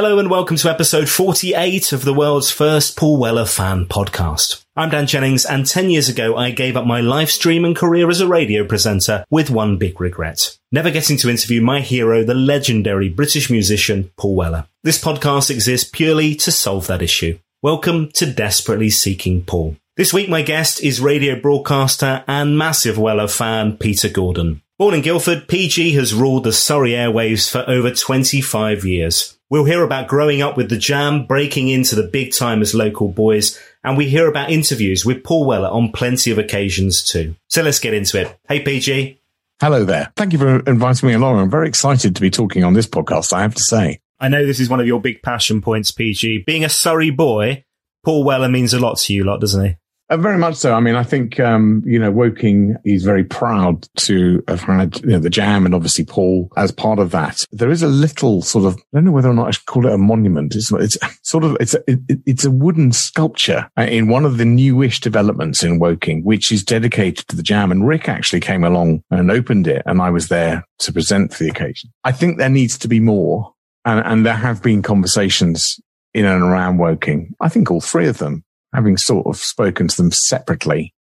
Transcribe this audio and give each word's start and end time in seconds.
Hello 0.00 0.20
and 0.20 0.30
welcome 0.30 0.56
to 0.56 0.70
episode 0.70 1.08
48 1.08 1.92
of 1.92 2.04
the 2.04 2.14
world's 2.14 2.52
first 2.52 2.96
Paul 2.96 3.16
Weller 3.16 3.44
fan 3.44 3.84
podcast. 3.86 4.64
I'm 4.76 4.90
Dan 4.90 5.08
Jennings 5.08 5.44
and 5.44 5.66
10 5.66 5.90
years 5.90 6.08
ago 6.08 6.36
I 6.36 6.52
gave 6.52 6.76
up 6.76 6.86
my 6.86 7.00
live 7.00 7.32
stream 7.32 7.64
and 7.64 7.74
career 7.74 8.08
as 8.08 8.20
a 8.20 8.28
radio 8.28 8.64
presenter 8.64 9.24
with 9.28 9.50
one 9.50 9.76
big 9.76 10.00
regret. 10.00 10.56
Never 10.70 10.92
getting 10.92 11.16
to 11.16 11.28
interview 11.28 11.60
my 11.60 11.80
hero, 11.80 12.22
the 12.22 12.32
legendary 12.32 13.08
British 13.08 13.50
musician 13.50 14.12
Paul 14.16 14.36
Weller. 14.36 14.68
This 14.84 15.02
podcast 15.02 15.50
exists 15.50 15.90
purely 15.92 16.36
to 16.36 16.52
solve 16.52 16.86
that 16.86 17.02
issue. 17.02 17.36
Welcome 17.60 18.12
to 18.12 18.32
Desperately 18.32 18.90
Seeking 18.90 19.42
Paul. 19.42 19.74
This 19.96 20.14
week 20.14 20.28
my 20.28 20.42
guest 20.42 20.80
is 20.80 21.00
radio 21.00 21.40
broadcaster 21.40 22.22
and 22.28 22.56
massive 22.56 22.98
Weller 22.98 23.26
fan 23.26 23.76
Peter 23.76 24.08
Gordon. 24.08 24.62
Born 24.78 24.94
in 24.94 25.02
Guildford, 25.02 25.48
PG 25.48 25.94
has 25.94 26.14
ruled 26.14 26.44
the 26.44 26.52
Surrey 26.52 26.92
airwaves 26.92 27.50
for 27.50 27.68
over 27.68 27.90
25 27.90 28.84
years. 28.84 29.36
We'll 29.50 29.64
hear 29.64 29.82
about 29.82 30.06
growing 30.06 30.40
up 30.40 30.56
with 30.56 30.70
the 30.70 30.76
Jam, 30.76 31.26
breaking 31.26 31.66
into 31.66 31.96
the 31.96 32.04
big 32.04 32.32
time 32.32 32.62
as 32.62 32.76
local 32.76 33.08
boys, 33.08 33.60
and 33.82 33.96
we 33.96 34.08
hear 34.08 34.28
about 34.28 34.52
interviews 34.52 35.04
with 35.04 35.24
Paul 35.24 35.46
Weller 35.46 35.68
on 35.68 35.90
plenty 35.90 36.30
of 36.30 36.38
occasions 36.38 37.02
too. 37.02 37.34
So 37.48 37.62
let's 37.62 37.80
get 37.80 37.92
into 37.92 38.20
it. 38.20 38.38
Hey, 38.48 38.60
PG. 38.60 39.20
Hello 39.60 39.84
there. 39.84 40.12
Thank 40.14 40.32
you 40.32 40.38
for 40.38 40.60
inviting 40.60 41.08
me 41.08 41.14
along. 41.14 41.40
I'm 41.40 41.50
very 41.50 41.66
excited 41.66 42.14
to 42.14 42.20
be 42.20 42.30
talking 42.30 42.62
on 42.62 42.74
this 42.74 42.86
podcast, 42.86 43.32
I 43.32 43.42
have 43.42 43.56
to 43.56 43.64
say. 43.64 43.98
I 44.20 44.28
know 44.28 44.46
this 44.46 44.60
is 44.60 44.70
one 44.70 44.78
of 44.78 44.86
your 44.86 45.00
big 45.00 45.22
passion 45.22 45.60
points, 45.60 45.90
PG. 45.90 46.44
Being 46.46 46.62
a 46.62 46.68
Surrey 46.68 47.10
boy, 47.10 47.64
Paul 48.04 48.22
Weller 48.22 48.48
means 48.48 48.72
a 48.74 48.78
lot 48.78 48.98
to 48.98 49.12
you 49.12 49.24
lot, 49.24 49.40
doesn't 49.40 49.64
he? 49.64 49.76
Uh, 50.10 50.16
very 50.16 50.38
much 50.38 50.54
so. 50.54 50.72
I 50.72 50.80
mean, 50.80 50.94
I 50.94 51.02
think, 51.02 51.38
um, 51.38 51.82
you 51.84 51.98
know, 51.98 52.10
Woking 52.10 52.76
is 52.84 53.04
very 53.04 53.24
proud 53.24 53.86
to 53.96 54.42
have 54.48 54.62
had 54.62 54.98
you 55.00 55.08
know, 55.08 55.18
the 55.18 55.28
Jam 55.28 55.66
and 55.66 55.74
obviously 55.74 56.04
Paul 56.04 56.50
as 56.56 56.72
part 56.72 56.98
of 56.98 57.10
that. 57.10 57.44
There 57.52 57.70
is 57.70 57.82
a 57.82 57.88
little 57.88 58.40
sort 58.40 58.64
of, 58.64 58.76
I 58.76 58.80
don't 58.94 59.04
know 59.04 59.12
whether 59.12 59.28
or 59.28 59.34
not 59.34 59.48
I 59.48 59.50
should 59.50 59.66
call 59.66 59.86
it 59.86 59.92
a 59.92 59.98
monument. 59.98 60.54
It's, 60.54 60.72
it's 60.72 60.96
sort 61.22 61.44
of, 61.44 61.58
it's 61.60 61.74
a, 61.74 61.82
it, 61.86 62.20
it's 62.24 62.44
a 62.46 62.50
wooden 62.50 62.92
sculpture 62.92 63.70
in 63.76 64.08
one 64.08 64.24
of 64.24 64.38
the 64.38 64.46
newish 64.46 65.00
developments 65.00 65.62
in 65.62 65.78
Woking, 65.78 66.24
which 66.24 66.50
is 66.50 66.64
dedicated 66.64 67.28
to 67.28 67.36
the 67.36 67.42
Jam. 67.42 67.70
And 67.70 67.86
Rick 67.86 68.08
actually 68.08 68.40
came 68.40 68.64
along 68.64 69.02
and 69.10 69.30
opened 69.30 69.66
it 69.66 69.82
and 69.84 70.00
I 70.00 70.08
was 70.08 70.28
there 70.28 70.64
to 70.78 70.92
present 70.92 71.34
for 71.34 71.44
the 71.44 71.50
occasion. 71.50 71.90
I 72.04 72.12
think 72.12 72.38
there 72.38 72.48
needs 72.48 72.78
to 72.78 72.88
be 72.88 73.00
more. 73.00 73.52
And, 73.84 74.04
and 74.06 74.26
there 74.26 74.34
have 74.34 74.62
been 74.62 74.82
conversations 74.82 75.78
in 76.14 76.24
and 76.24 76.42
around 76.42 76.78
Woking. 76.78 77.34
I 77.40 77.48
think 77.48 77.70
all 77.70 77.80
three 77.80 78.08
of 78.08 78.18
them 78.18 78.44
having 78.74 78.96
sort 78.96 79.26
of 79.26 79.36
spoken 79.36 79.88
to 79.88 79.96
them 79.96 80.10
separately, 80.10 80.94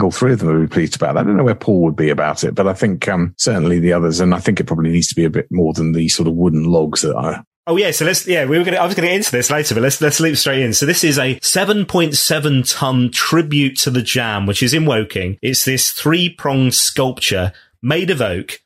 all 0.00 0.10
three 0.10 0.32
of 0.32 0.38
them 0.38 0.48
would 0.48 0.70
be 0.70 0.72
pleased 0.72 0.96
about 0.96 1.14
that. 1.14 1.20
I 1.20 1.24
don't 1.24 1.36
know 1.36 1.44
where 1.44 1.54
Paul 1.54 1.82
would 1.82 1.96
be 1.96 2.10
about 2.10 2.44
it, 2.44 2.54
but 2.54 2.66
I 2.66 2.72
think 2.72 3.06
um, 3.08 3.34
certainly 3.36 3.78
the 3.78 3.92
others, 3.92 4.20
and 4.20 4.34
I 4.34 4.38
think 4.38 4.58
it 4.60 4.66
probably 4.66 4.90
needs 4.90 5.08
to 5.08 5.14
be 5.14 5.24
a 5.24 5.30
bit 5.30 5.48
more 5.50 5.72
than 5.72 5.92
the 5.92 6.08
sort 6.08 6.28
of 6.28 6.34
wooden 6.34 6.64
logs 6.64 7.02
that 7.02 7.14
are. 7.14 7.44
Oh 7.66 7.76
yeah, 7.76 7.92
so 7.92 8.04
let's 8.04 8.26
yeah 8.26 8.44
we 8.44 8.58
were 8.58 8.64
gonna 8.64 8.78
I 8.78 8.86
was 8.86 8.96
gonna 8.96 9.06
get 9.06 9.16
into 9.16 9.30
this 9.30 9.50
later, 9.50 9.74
but 9.74 9.82
let's 9.82 10.00
let's 10.00 10.18
leap 10.18 10.36
straight 10.36 10.62
in. 10.62 10.72
So 10.72 10.84
this 10.84 11.04
is 11.04 11.16
a 11.16 11.36
7.7 11.36 12.76
ton 12.76 13.10
tribute 13.12 13.78
to 13.80 13.90
the 13.90 14.02
Jam, 14.02 14.46
which 14.46 14.64
is 14.64 14.74
in 14.74 14.84
Woking. 14.84 15.38
It's 15.42 15.64
this 15.64 15.92
three 15.92 16.28
pronged 16.28 16.74
sculpture 16.74 17.52
made 17.80 18.10
of 18.10 18.20
oak 18.20 18.61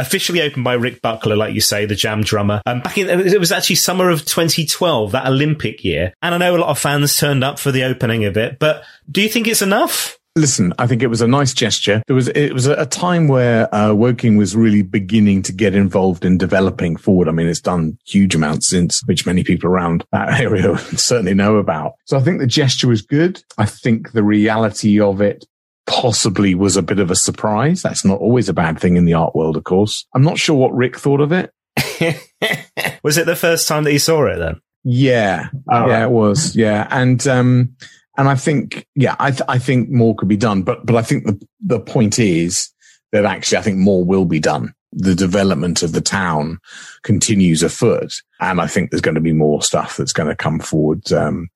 officially 0.00 0.42
opened 0.42 0.64
by 0.64 0.74
Rick 0.74 1.02
Buckler, 1.02 1.36
like 1.36 1.54
you 1.54 1.60
say, 1.60 1.86
the 1.86 1.94
jam 1.94 2.22
drummer. 2.22 2.60
Um, 2.66 2.80
back 2.80 2.98
in, 2.98 3.08
it 3.08 3.40
was 3.40 3.52
actually 3.52 3.76
summer 3.76 4.10
of 4.10 4.24
2012, 4.24 5.12
that 5.12 5.26
Olympic 5.26 5.84
year. 5.84 6.12
And 6.22 6.34
I 6.34 6.38
know 6.38 6.56
a 6.56 6.58
lot 6.58 6.70
of 6.70 6.78
fans 6.78 7.16
turned 7.16 7.44
up 7.44 7.58
for 7.58 7.72
the 7.72 7.84
opening 7.84 8.24
of 8.24 8.36
it, 8.36 8.58
but 8.58 8.82
do 9.10 9.20
you 9.20 9.28
think 9.28 9.46
it's 9.46 9.62
enough? 9.62 10.18
Listen, 10.38 10.72
I 10.78 10.86
think 10.86 11.02
it 11.02 11.08
was 11.08 11.20
a 11.20 11.26
nice 11.26 11.52
gesture. 11.52 12.00
There 12.06 12.14
was 12.14 12.28
it 12.28 12.52
was 12.52 12.66
a 12.66 12.86
time 12.86 13.26
where 13.26 13.74
uh, 13.74 13.92
Woking 13.92 14.36
was 14.36 14.54
really 14.54 14.82
beginning 14.82 15.42
to 15.42 15.52
get 15.52 15.74
involved 15.74 16.24
in 16.24 16.38
developing 16.38 16.96
forward. 16.96 17.28
I 17.28 17.32
mean, 17.32 17.48
it's 17.48 17.60
done 17.60 17.98
huge 18.06 18.36
amounts 18.36 18.68
since, 18.68 19.02
which 19.06 19.26
many 19.26 19.42
people 19.42 19.68
around 19.68 20.04
that 20.12 20.40
area 20.40 20.78
certainly 20.78 21.34
know 21.34 21.56
about. 21.56 21.94
So 22.04 22.16
I 22.16 22.20
think 22.20 22.38
the 22.38 22.46
gesture 22.46 22.86
was 22.86 23.02
good. 23.02 23.42
I 23.56 23.66
think 23.66 24.12
the 24.12 24.22
reality 24.22 25.00
of 25.00 25.20
it 25.20 25.44
possibly 25.88 26.54
was 26.54 26.76
a 26.76 26.82
bit 26.82 27.00
of 27.00 27.10
a 27.10 27.16
surprise. 27.16 27.82
That's 27.82 28.04
not 28.04 28.20
always 28.20 28.48
a 28.48 28.54
bad 28.54 28.78
thing 28.78 28.96
in 28.96 29.06
the 29.06 29.14
art 29.14 29.34
world, 29.34 29.56
of 29.56 29.64
course. 29.64 30.06
I'm 30.14 30.22
not 30.22 30.38
sure 30.38 30.56
what 30.56 30.74
Rick 30.74 30.96
thought 30.96 31.20
of 31.20 31.32
it. 31.32 31.52
was 33.02 33.18
it 33.18 33.26
the 33.26 33.34
first 33.34 33.66
time 33.66 33.84
that 33.84 33.90
he 33.90 33.98
saw 33.98 34.26
it 34.26 34.38
then? 34.38 34.60
Yeah. 34.84 35.48
Oh, 35.70 35.86
yeah, 35.86 35.92
right. 35.94 36.02
it 36.04 36.10
was. 36.10 36.54
Yeah. 36.54 36.86
And, 36.90 37.26
um, 37.26 37.74
and 38.16 38.28
I 38.28 38.34
think, 38.34 38.86
yeah, 38.94 39.16
I, 39.18 39.30
th- 39.30 39.42
I 39.48 39.58
think 39.58 39.88
more 39.88 40.14
could 40.14 40.28
be 40.28 40.36
done, 40.36 40.62
but, 40.62 40.84
but 40.84 40.96
I 40.96 41.02
think 41.02 41.24
the, 41.24 41.40
the 41.60 41.80
point 41.80 42.18
is 42.18 42.70
that 43.12 43.24
actually 43.24 43.58
I 43.58 43.62
think 43.62 43.78
more 43.78 44.04
will 44.04 44.24
be 44.24 44.40
done. 44.40 44.74
The 44.92 45.14
development 45.14 45.82
of 45.82 45.92
the 45.92 46.00
town 46.00 46.58
continues 47.02 47.62
afoot. 47.62 48.12
And 48.40 48.60
I 48.60 48.66
think 48.66 48.90
there's 48.90 49.00
going 49.00 49.14
to 49.16 49.20
be 49.20 49.32
more 49.32 49.62
stuff 49.62 49.96
that's 49.96 50.12
going 50.12 50.28
to 50.28 50.36
come 50.36 50.60
forward, 50.60 51.10
um, 51.12 51.48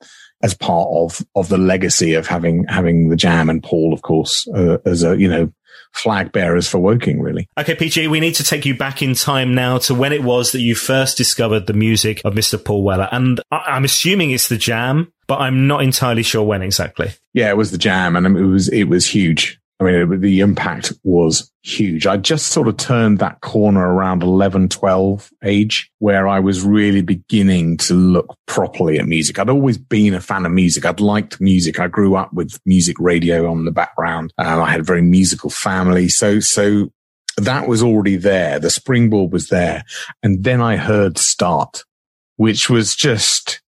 as 0.42 0.54
part 0.54 0.88
of 0.92 1.24
of 1.36 1.48
the 1.48 1.58
legacy 1.58 2.14
of 2.14 2.26
having 2.26 2.64
having 2.68 3.08
the 3.08 3.16
Jam 3.16 3.48
and 3.50 3.62
Paul, 3.62 3.92
of 3.92 4.02
course, 4.02 4.46
uh, 4.48 4.78
as 4.84 5.02
a 5.02 5.18
you 5.18 5.28
know 5.28 5.52
flag 5.92 6.32
bearers 6.32 6.66
for 6.68 6.78
Woking, 6.78 7.20
really. 7.20 7.48
Okay, 7.58 7.74
PG, 7.74 8.08
we 8.08 8.18
need 8.18 8.34
to 8.36 8.44
take 8.44 8.64
you 8.64 8.74
back 8.76 9.02
in 9.02 9.14
time 9.14 9.54
now 9.54 9.76
to 9.78 9.94
when 9.94 10.12
it 10.12 10.22
was 10.22 10.52
that 10.52 10.60
you 10.62 10.74
first 10.74 11.18
discovered 11.18 11.66
the 11.66 11.74
music 11.74 12.22
of 12.24 12.32
Mr. 12.34 12.62
Paul 12.62 12.82
Weller, 12.82 13.08
and 13.12 13.40
I- 13.50 13.64
I'm 13.68 13.84
assuming 13.84 14.30
it's 14.30 14.48
the 14.48 14.56
Jam, 14.56 15.12
but 15.26 15.40
I'm 15.40 15.66
not 15.66 15.82
entirely 15.82 16.22
sure 16.22 16.42
when 16.44 16.62
exactly. 16.62 17.10
Yeah, 17.34 17.50
it 17.50 17.56
was 17.58 17.70
the 17.72 17.78
Jam, 17.78 18.16
and 18.16 18.26
it 18.26 18.44
was 18.46 18.68
it 18.68 18.84
was 18.84 19.06
huge. 19.06 19.58
I 19.82 20.04
mean, 20.04 20.20
the 20.20 20.40
impact 20.40 20.92
was 21.02 21.50
huge. 21.62 22.06
I 22.06 22.16
just 22.16 22.48
sort 22.48 22.68
of 22.68 22.76
turned 22.76 23.18
that 23.18 23.40
corner 23.40 23.92
around 23.92 24.22
11, 24.22 24.68
12 24.68 25.30
age 25.42 25.90
where 25.98 26.28
I 26.28 26.40
was 26.40 26.62
really 26.62 27.02
beginning 27.02 27.78
to 27.78 27.94
look 27.94 28.36
properly 28.46 28.98
at 28.98 29.06
music. 29.06 29.38
I'd 29.38 29.48
always 29.48 29.78
been 29.78 30.14
a 30.14 30.20
fan 30.20 30.46
of 30.46 30.52
music. 30.52 30.86
I'd 30.86 31.00
liked 31.00 31.40
music. 31.40 31.80
I 31.80 31.88
grew 31.88 32.14
up 32.14 32.32
with 32.32 32.58
music 32.64 32.96
radio 33.00 33.50
on 33.50 33.64
the 33.64 33.72
background. 33.72 34.32
Um, 34.38 34.62
I 34.62 34.70
had 34.70 34.80
a 34.80 34.84
very 34.84 35.02
musical 35.02 35.50
family. 35.50 36.08
So, 36.08 36.40
so 36.40 36.92
that 37.36 37.66
was 37.66 37.82
already 37.82 38.16
there. 38.16 38.58
The 38.58 38.70
springboard 38.70 39.32
was 39.32 39.48
there. 39.48 39.84
And 40.22 40.44
then 40.44 40.60
I 40.60 40.76
heard 40.76 41.18
start, 41.18 41.84
which 42.36 42.70
was 42.70 42.94
just, 42.94 43.60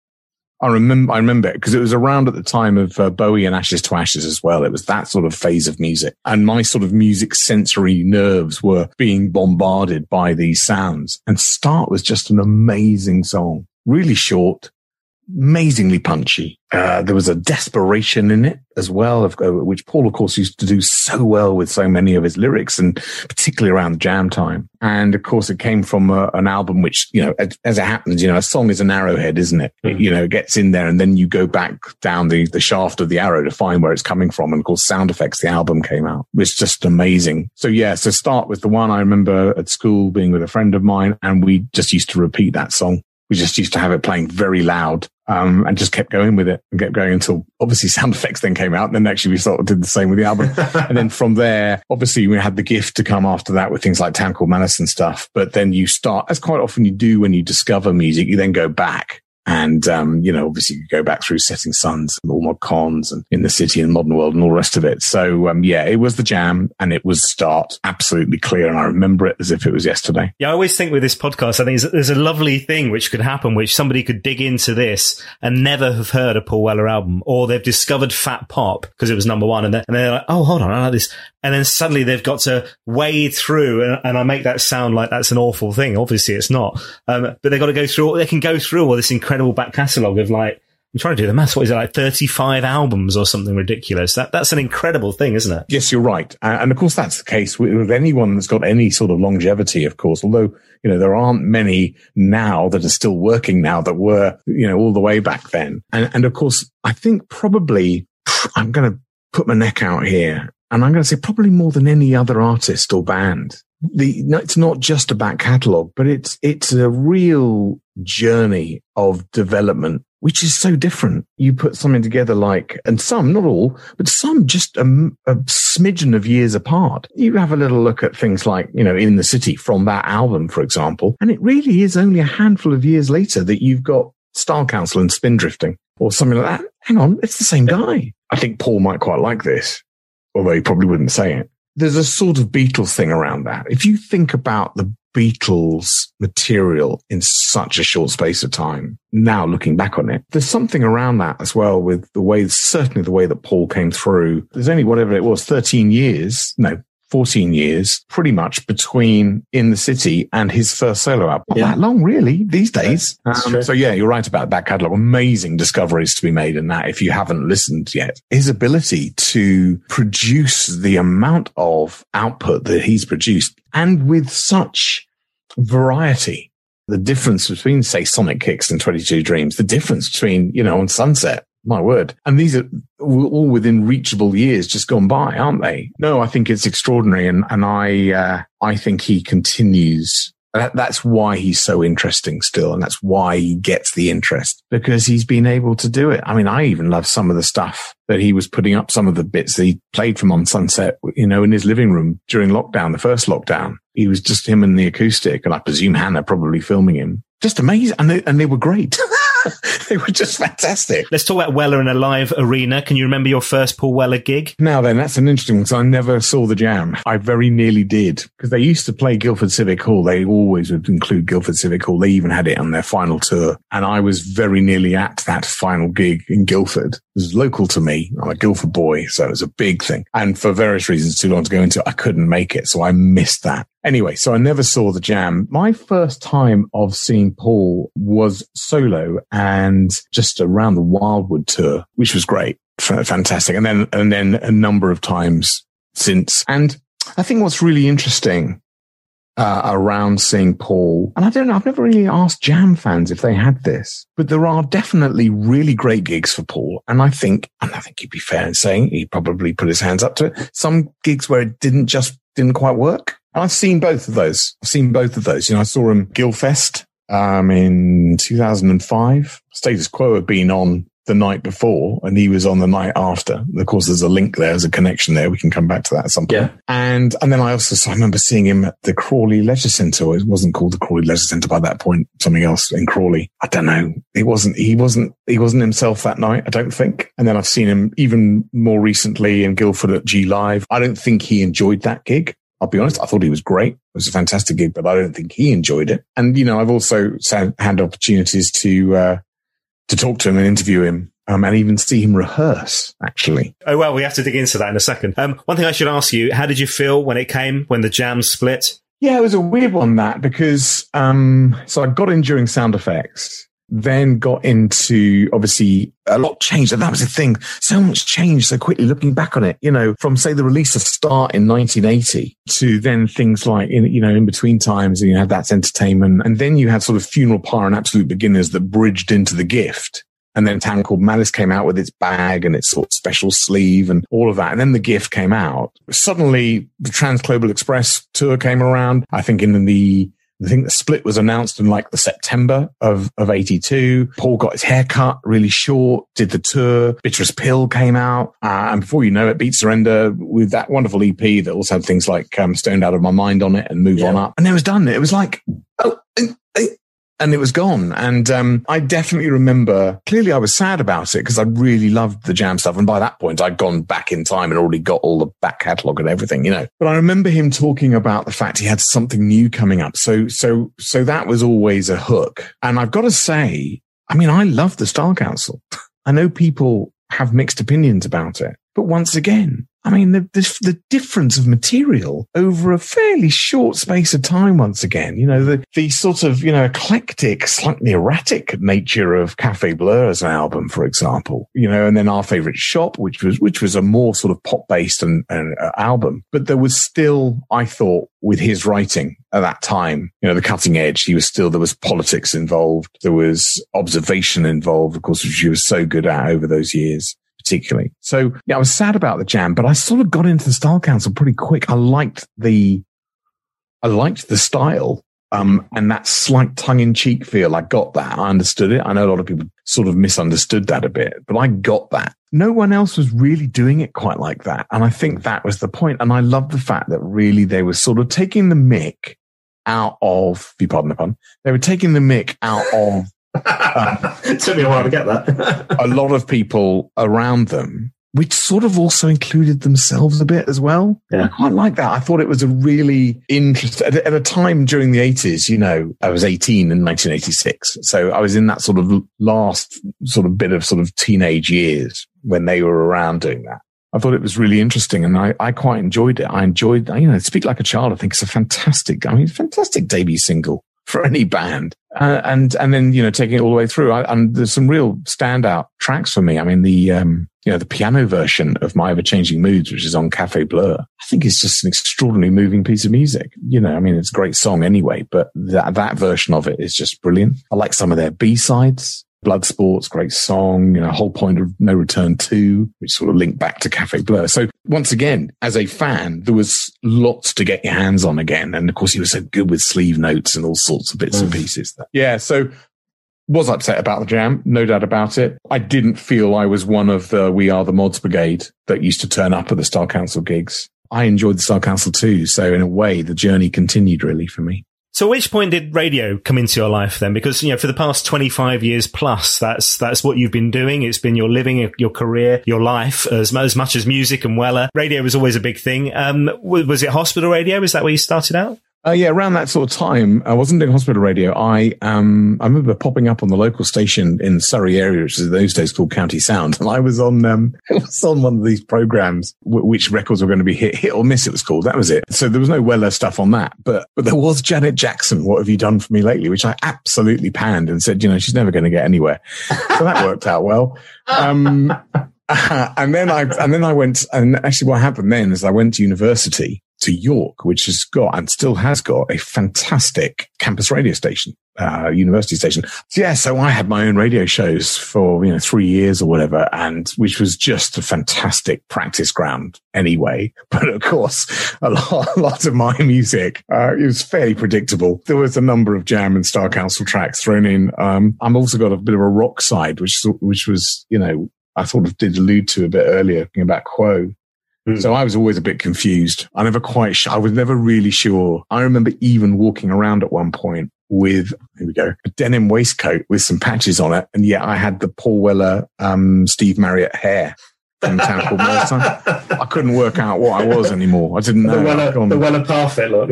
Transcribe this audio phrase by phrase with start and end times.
[0.63, 3.45] I remember, I remember it because it was around at the time of uh, Bowie
[3.45, 4.65] and Ashes to Ashes as well.
[4.65, 6.15] It was that sort of phase of music.
[6.25, 11.21] And my sort of music sensory nerves were being bombarded by these sounds.
[11.27, 14.71] And Start was just an amazing song, really short,
[15.37, 16.59] amazingly punchy.
[16.73, 20.39] Uh, there was a desperation in it as well, of, uh, which Paul, of course,
[20.39, 22.97] used to do so well with so many of his lyrics, and
[23.29, 24.71] particularly around jam time.
[24.81, 27.77] And of course, it came from a, uh, an album which, you know, as, as,
[27.77, 29.75] it happens, you know, a song is an arrowhead, isn't it?
[29.85, 29.91] Mm.
[29.91, 30.01] it?
[30.01, 33.01] You know, it gets in there, and then you go back down the the shaft
[33.01, 34.53] of the arrow to find where it's coming from.
[34.53, 37.51] And of course, Sound Effects, the album came out, it was just amazing.
[37.55, 40.75] So yeah, so start with the one I remember at school being with a friend
[40.75, 43.03] of mine, and we just used to repeat that song
[43.33, 46.49] we just used to have it playing very loud um, and just kept going with
[46.49, 48.85] it and kept going until obviously sound effects then came out.
[48.85, 50.51] And then actually we sort of did the same with the album.
[50.87, 54.01] and then from there, obviously we had the gift to come after that with things
[54.01, 55.31] like Town Called Malice and stuff.
[55.33, 58.53] But then you start, as quite often you do when you discover music, you then
[58.53, 62.43] go back and, um, you know, obviously you go back through Setting Suns and All
[62.43, 65.03] Mod Cons and In the City and Modern World and all the rest of it.
[65.03, 68.69] So, um, yeah, it was the jam and it was start absolutely clear.
[68.69, 70.33] And I remember it as if it was yesterday.
[70.39, 73.21] Yeah, I always think with this podcast, I think there's a lovely thing which could
[73.21, 77.23] happen, which somebody could dig into this and never have heard a Paul Weller album,
[77.27, 79.65] or they've discovered Fat Pop because it was number one.
[79.65, 81.13] And they're, and they're like, oh, hold on, I like this
[81.43, 85.11] and then suddenly they've got to wade through, and, and, I make that sound like
[85.11, 85.97] that's an awful thing.
[85.97, 86.81] Obviously, it's not.
[87.09, 88.17] Um, but they've got to go through.
[88.17, 90.61] They can go through all this incredible back catalogue of like.
[90.95, 91.57] I'm trying to do the maths.
[91.57, 91.95] What is it like?
[91.95, 94.15] 35 albums or something ridiculous.
[94.15, 95.65] That that's an incredible thing, isn't it?
[95.71, 96.37] Yes, you're right.
[96.43, 99.87] And of course, that's the case with, with anyone that's got any sort of longevity.
[99.87, 103.95] Of course, although you know there aren't many now that are still working now that
[103.95, 105.83] were you know all the way back then.
[105.95, 108.07] And and of course, I think probably
[108.55, 108.99] I'm going to
[109.33, 112.41] put my neck out here and I'm going to say probably more than any other
[112.41, 113.57] artist or band.
[113.83, 120.03] The, it's not just a back catalogue, but it's, it's a real journey of development,
[120.21, 121.27] which is so different.
[121.37, 126.15] You put something together like, and some, not all, but some just a, a smidgen
[126.17, 127.07] of years apart.
[127.15, 130.07] You have a little look at things like, you know, in the city from that
[130.07, 133.83] album, for example, and it really is only a handful of years later that you've
[133.83, 136.71] got Style Council and Spindrifting or something like that.
[136.81, 138.13] Hang on, it's the same guy.
[138.31, 139.83] I think Paul might quite like this
[140.35, 141.51] although he probably wouldn't say it.
[141.75, 143.67] There's a sort of Beatles thing around that.
[143.71, 145.89] If you think about the Beatles
[146.21, 150.83] material in such a short space of time, now looking back on it, there's something
[150.83, 154.47] around that as well with the way, certainly the way that Paul came through.
[154.53, 156.83] There's only whatever it was, 13 years, no,
[157.13, 161.45] 14 years pretty much between in the city and his first solo album.
[161.51, 161.67] Not yeah.
[161.67, 163.19] that long, really, these days.
[163.27, 164.95] Um, so yeah, you're right about that catalog.
[164.95, 166.89] Amazing discoveries to be made in that.
[166.89, 173.05] If you haven't listened yet, his ability to produce the amount of output that he's
[173.05, 175.07] produced and with such
[175.59, 176.51] variety
[176.89, 180.89] the difference between, say, Sonik Kicks and 22 Dreams, the difference between, you know, on
[180.89, 182.15] Sunset my word.
[182.27, 182.69] And these are
[183.01, 185.91] all within reachable years just gone by, aren't they?
[185.99, 187.29] No, I think it's extraordinary.
[187.29, 190.33] And, and I, uh, I think he continues.
[190.55, 192.75] That, that's why he's so interesting still.
[192.75, 196.21] And that's why he gets the interest because he's been able to do it.
[196.27, 199.09] I mean, I even love some of the stuff that he was putting up, some
[199.09, 202.21] of the bits that he played from on Sunset, you know, in his living room
[202.29, 203.77] during lockdown, the first lockdown.
[203.95, 205.47] He was just him and the acoustic.
[205.47, 207.23] And I presume Hannah probably filming him.
[207.41, 207.97] Just amazing.
[207.99, 208.99] And they, and they were great.
[209.89, 211.07] they were just fantastic.
[211.11, 212.83] Let's talk about Weller in a live arena.
[212.83, 214.55] Can you remember your first Paul Weller gig?
[214.59, 216.97] Now then, that's an interesting one because I never saw the jam.
[217.07, 220.03] I very nearly did because they used to play Guildford Civic Hall.
[220.03, 221.99] They always would include Guildford Civic Hall.
[221.99, 223.59] They even had it on their final tour.
[223.71, 226.95] And I was very nearly at that final gig in Guildford.
[226.95, 228.13] It was local to me.
[228.23, 230.05] I'm a Guildford boy, so it was a big thing.
[230.15, 232.69] And for various reasons, too long to go into, I couldn't make it.
[232.69, 233.67] So I missed that.
[233.85, 235.49] Anyway, so I never saw the jam.
[235.51, 242.15] My first time of seeing Paul was solo and just around the Wildwood tour, which
[242.15, 242.59] was great.
[242.79, 243.57] fantastic.
[243.57, 246.45] And then, and then a number of times since.
[246.47, 246.81] And
[247.17, 248.63] I think what's really interesting
[249.37, 251.13] uh, around seeing Paul.
[251.17, 254.29] And I don't know, I've never really asked Jam fans if they had this, but
[254.29, 256.83] there are definitely really great gigs for Paul.
[256.87, 259.81] And I think, and I think he'd be fair in saying he probably put his
[259.81, 260.51] hands up to it.
[260.53, 263.17] Some gigs where it didn't just, didn't quite work.
[263.35, 264.57] And I've seen both of those.
[264.63, 265.49] I've seen both of those.
[265.49, 269.41] You know, I saw him Guildfest um, in 2005.
[269.53, 273.45] Status Quo had been on the night before and he was on the night after.
[273.57, 275.31] Of course, there's a link there, there's a connection there.
[275.31, 276.43] We can come back to that at some point.
[276.43, 276.51] Yeah.
[276.69, 280.15] And, and then I also, so I remember seeing him at the Crawley Leisure Centre.
[280.15, 283.31] It wasn't called the Crawley Leisure Centre by that point, something else in Crawley.
[283.43, 283.93] I don't know.
[284.15, 287.13] He wasn't, he wasn't, he wasn't himself that night, I don't think.
[287.19, 290.67] And then I've seen him even more recently in Guildford at G Live.
[290.71, 292.37] I don't think he enjoyed that gig.
[292.63, 293.73] I'll be honest, I thought he was great.
[293.73, 296.05] It was a fantastic gig, but I don't think he enjoyed it.
[296.17, 297.19] And, you know, I've also
[297.59, 299.19] had opportunities to, uh,
[299.89, 303.57] to talk to him and interview him um, and even see him rehearse, actually.
[303.67, 305.15] Oh, well, we have to dig into that in a second.
[305.17, 307.81] Um, one thing I should ask you, how did you feel when it came, when
[307.81, 308.79] the jam split?
[309.01, 312.77] Yeah, it was a weird one, that, because, um, so I got in during sound
[312.77, 316.75] effects then got into obviously a lot changed.
[316.75, 317.37] And that was the thing.
[317.63, 320.77] So much changed so quickly looking back on it, you know, from say the release
[320.77, 325.11] of Start in 1980 to then things like, in, you know, in between times, and
[325.11, 326.21] you had That's Entertainment.
[326.23, 329.45] And then you had sort of Funeral Pyre and Absolute Beginners that bridged into the
[329.45, 330.05] gift.
[330.35, 332.93] And then a Town Called Malice came out with its bag and its sort of
[332.93, 334.53] special sleeve and all of that.
[334.53, 335.73] And then the gift came out.
[335.91, 339.07] Suddenly the Trans Global Express tour came around.
[339.11, 340.11] I think in the
[340.45, 344.09] I think the split was announced in like the September of, of 82.
[344.17, 346.95] Paul got his hair cut really short, did the tour.
[347.03, 348.35] Bitterest Pill came out.
[348.43, 351.85] Uh, and before you know it, Beat Surrender with that wonderful EP that also had
[351.85, 354.09] things like um, Stoned Out of My Mind on it and Move yeah.
[354.09, 354.35] On Up.
[354.37, 354.89] And it was done.
[354.89, 355.43] It was like,
[355.79, 355.99] oh,
[357.23, 357.93] and it was gone.
[357.93, 362.27] And um, I definitely remember clearly I was sad about it because I really loved
[362.27, 362.77] the jam stuff.
[362.77, 365.61] And by that point, I'd gone back in time and already got all the back
[365.61, 366.67] catalogue and everything, you know.
[366.81, 369.97] But I remember him talking about the fact he had something new coming up.
[369.97, 372.55] So, so, so that was always a hook.
[372.63, 375.63] And I've got to say, I mean, I love the Style Council.
[376.07, 380.59] I know people have mixed opinions about it, but once again, I mean, the, the,
[380.61, 385.45] the, difference of material over a fairly short space of time, once again, you know,
[385.45, 390.31] the, the sort of, you know, eclectic, slightly erratic nature of Cafe Bleu as an
[390.31, 393.83] album, for example, you know, and then our favorite shop, which was, which was a
[393.83, 398.09] more sort of pop based and, and uh, album, but there was still, I thought,
[398.21, 401.59] with his writing at that time, you know, the cutting edge, he was still, there
[401.59, 402.97] was politics involved.
[403.03, 407.17] There was observation involved, of course, which he was so good at over those years
[407.43, 407.93] particularly.
[408.01, 410.53] So yeah, I was sad about the jam, but I sort of got into the
[410.53, 411.69] style council pretty quick.
[411.71, 412.83] I liked the,
[413.83, 415.03] I liked the style.
[415.33, 418.19] Um, and that slight tongue in cheek feel, I got that.
[418.19, 418.83] I understood it.
[418.85, 421.91] I know a lot of people sort of misunderstood that a bit, but I got
[421.91, 422.15] that.
[422.33, 424.67] No one else was really doing it quite like that.
[424.71, 425.99] And I think that was the point.
[426.01, 429.17] And I love the fact that really they were sort of taking the mick
[429.65, 434.41] out of, if you pardon the pun, they were taking the mick out of it
[434.41, 435.77] took me a while to get that.
[435.79, 440.61] a lot of people around them, which sort of also included themselves a bit as
[440.61, 441.01] well.
[441.11, 441.25] Yeah.
[441.25, 441.91] I quite like that.
[441.91, 445.59] I thought it was a really interesting, at, at a time during the 80s, you
[445.59, 447.79] know, I was 18 in 1986.
[447.83, 451.51] So I was in that sort of last sort of bit of sort of teenage
[451.51, 453.61] years when they were around doing that.
[453.95, 456.25] I thought it was really interesting and I, I quite enjoyed it.
[456.25, 457.93] I enjoyed, you know, Speak Like a Child.
[457.93, 461.77] I think it's a fantastic, I mean, fantastic debut single for any band.
[462.01, 463.93] Uh, and, and then, you know, taking it all the way through.
[463.93, 466.39] I, and there's some real standout tracks for me.
[466.39, 469.85] I mean, the, um, you know, the piano version of My Ever Changing Moods, which
[469.85, 473.33] is on Cafe Bleu, I think it's just an extraordinarily moving piece of music.
[473.47, 476.57] You know, I mean, it's a great song anyway, but that, that version of it
[476.61, 477.39] is just brilliant.
[477.53, 478.37] I like some of their B
[479.23, 483.17] Blood Sports, great song, you know, whole point of No Return 2, which sort of
[483.17, 484.27] linked back to Cafe Bleu.
[484.27, 488.55] So once again, as a fan, there was lots to get your hands on again.
[488.55, 491.19] And of course, he was so good with sleeve notes and all sorts of bits
[491.19, 491.23] mm.
[491.23, 491.77] and pieces.
[491.93, 492.17] Yeah.
[492.17, 492.51] So
[493.29, 495.39] was upset about the jam, no doubt about it.
[495.51, 499.01] I didn't feel I was one of the We Are the Mods Brigade that used
[499.03, 500.69] to turn up at the Style Council gigs.
[500.91, 502.27] I enjoyed the Style Council too.
[502.27, 504.65] So in a way, the journey continued really for me.
[504.93, 507.15] So, at which point did radio come into your life then?
[507.15, 510.51] Because you know, for the past twenty five years plus, that's that's what you've been
[510.51, 510.83] doing.
[510.83, 514.69] It's been your living, your career, your life, as as much as music and Weller.
[514.75, 515.95] Radio was always a big thing.
[515.95, 517.63] Um, was it hospital radio?
[517.63, 518.59] Is that where you started out?
[518.85, 521.33] Uh, yeah, around that sort of time, I wasn't doing hospital radio.
[521.39, 525.19] I um, I remember popping up on the local station in the Surrey area, which
[525.19, 528.39] was those days called County Sound, and I was on um, I was on one
[528.39, 531.29] of these programs, w- which records were going to be hit, hit or miss.
[531.29, 531.65] It was called.
[531.65, 532.03] That was it.
[532.11, 535.25] So there was no Weller stuff on that, but but there was Janet Jackson.
[535.25, 536.29] What have you done for me lately?
[536.29, 539.21] Which I absolutely panned and said, you know, she's never going to get anywhere.
[539.79, 540.77] So that worked out well.
[541.07, 541.71] Um,
[542.29, 545.51] uh, and then I and then I went and actually what happened then is I
[545.51, 550.71] went to university to York, which has got and still has got a fantastic campus
[550.71, 552.65] radio station, uh, university station.
[552.89, 556.09] So yeah, so I had my own radio shows for, you know, three years or
[556.09, 560.33] whatever, and which was just a fantastic practice ground anyway.
[560.51, 565.01] But of course, a lot, a lot of my music, uh, it was fairly predictable.
[565.07, 567.73] There was a number of jam and Style Council tracks thrown in.
[567.79, 571.31] Um, I'm also got a bit of a rock side, which, which was, you know,
[571.57, 574.15] I sort of did allude to a bit earlier about Quo.
[574.69, 574.81] Mm.
[574.81, 576.29] So I was always a bit confused.
[576.35, 578.45] I never quite, sh- I was never really sure.
[578.51, 583.05] I remember even walking around at one point with, here we go, a denim waistcoat
[583.09, 584.07] with some patches on it.
[584.15, 587.35] And yet I had the Paul Weller, um, Steve Marriott hair
[587.83, 591.19] from town called I couldn't work out what I was anymore.
[591.19, 591.59] I didn't know.
[591.59, 593.11] The Weller, the Weller Parfitt look.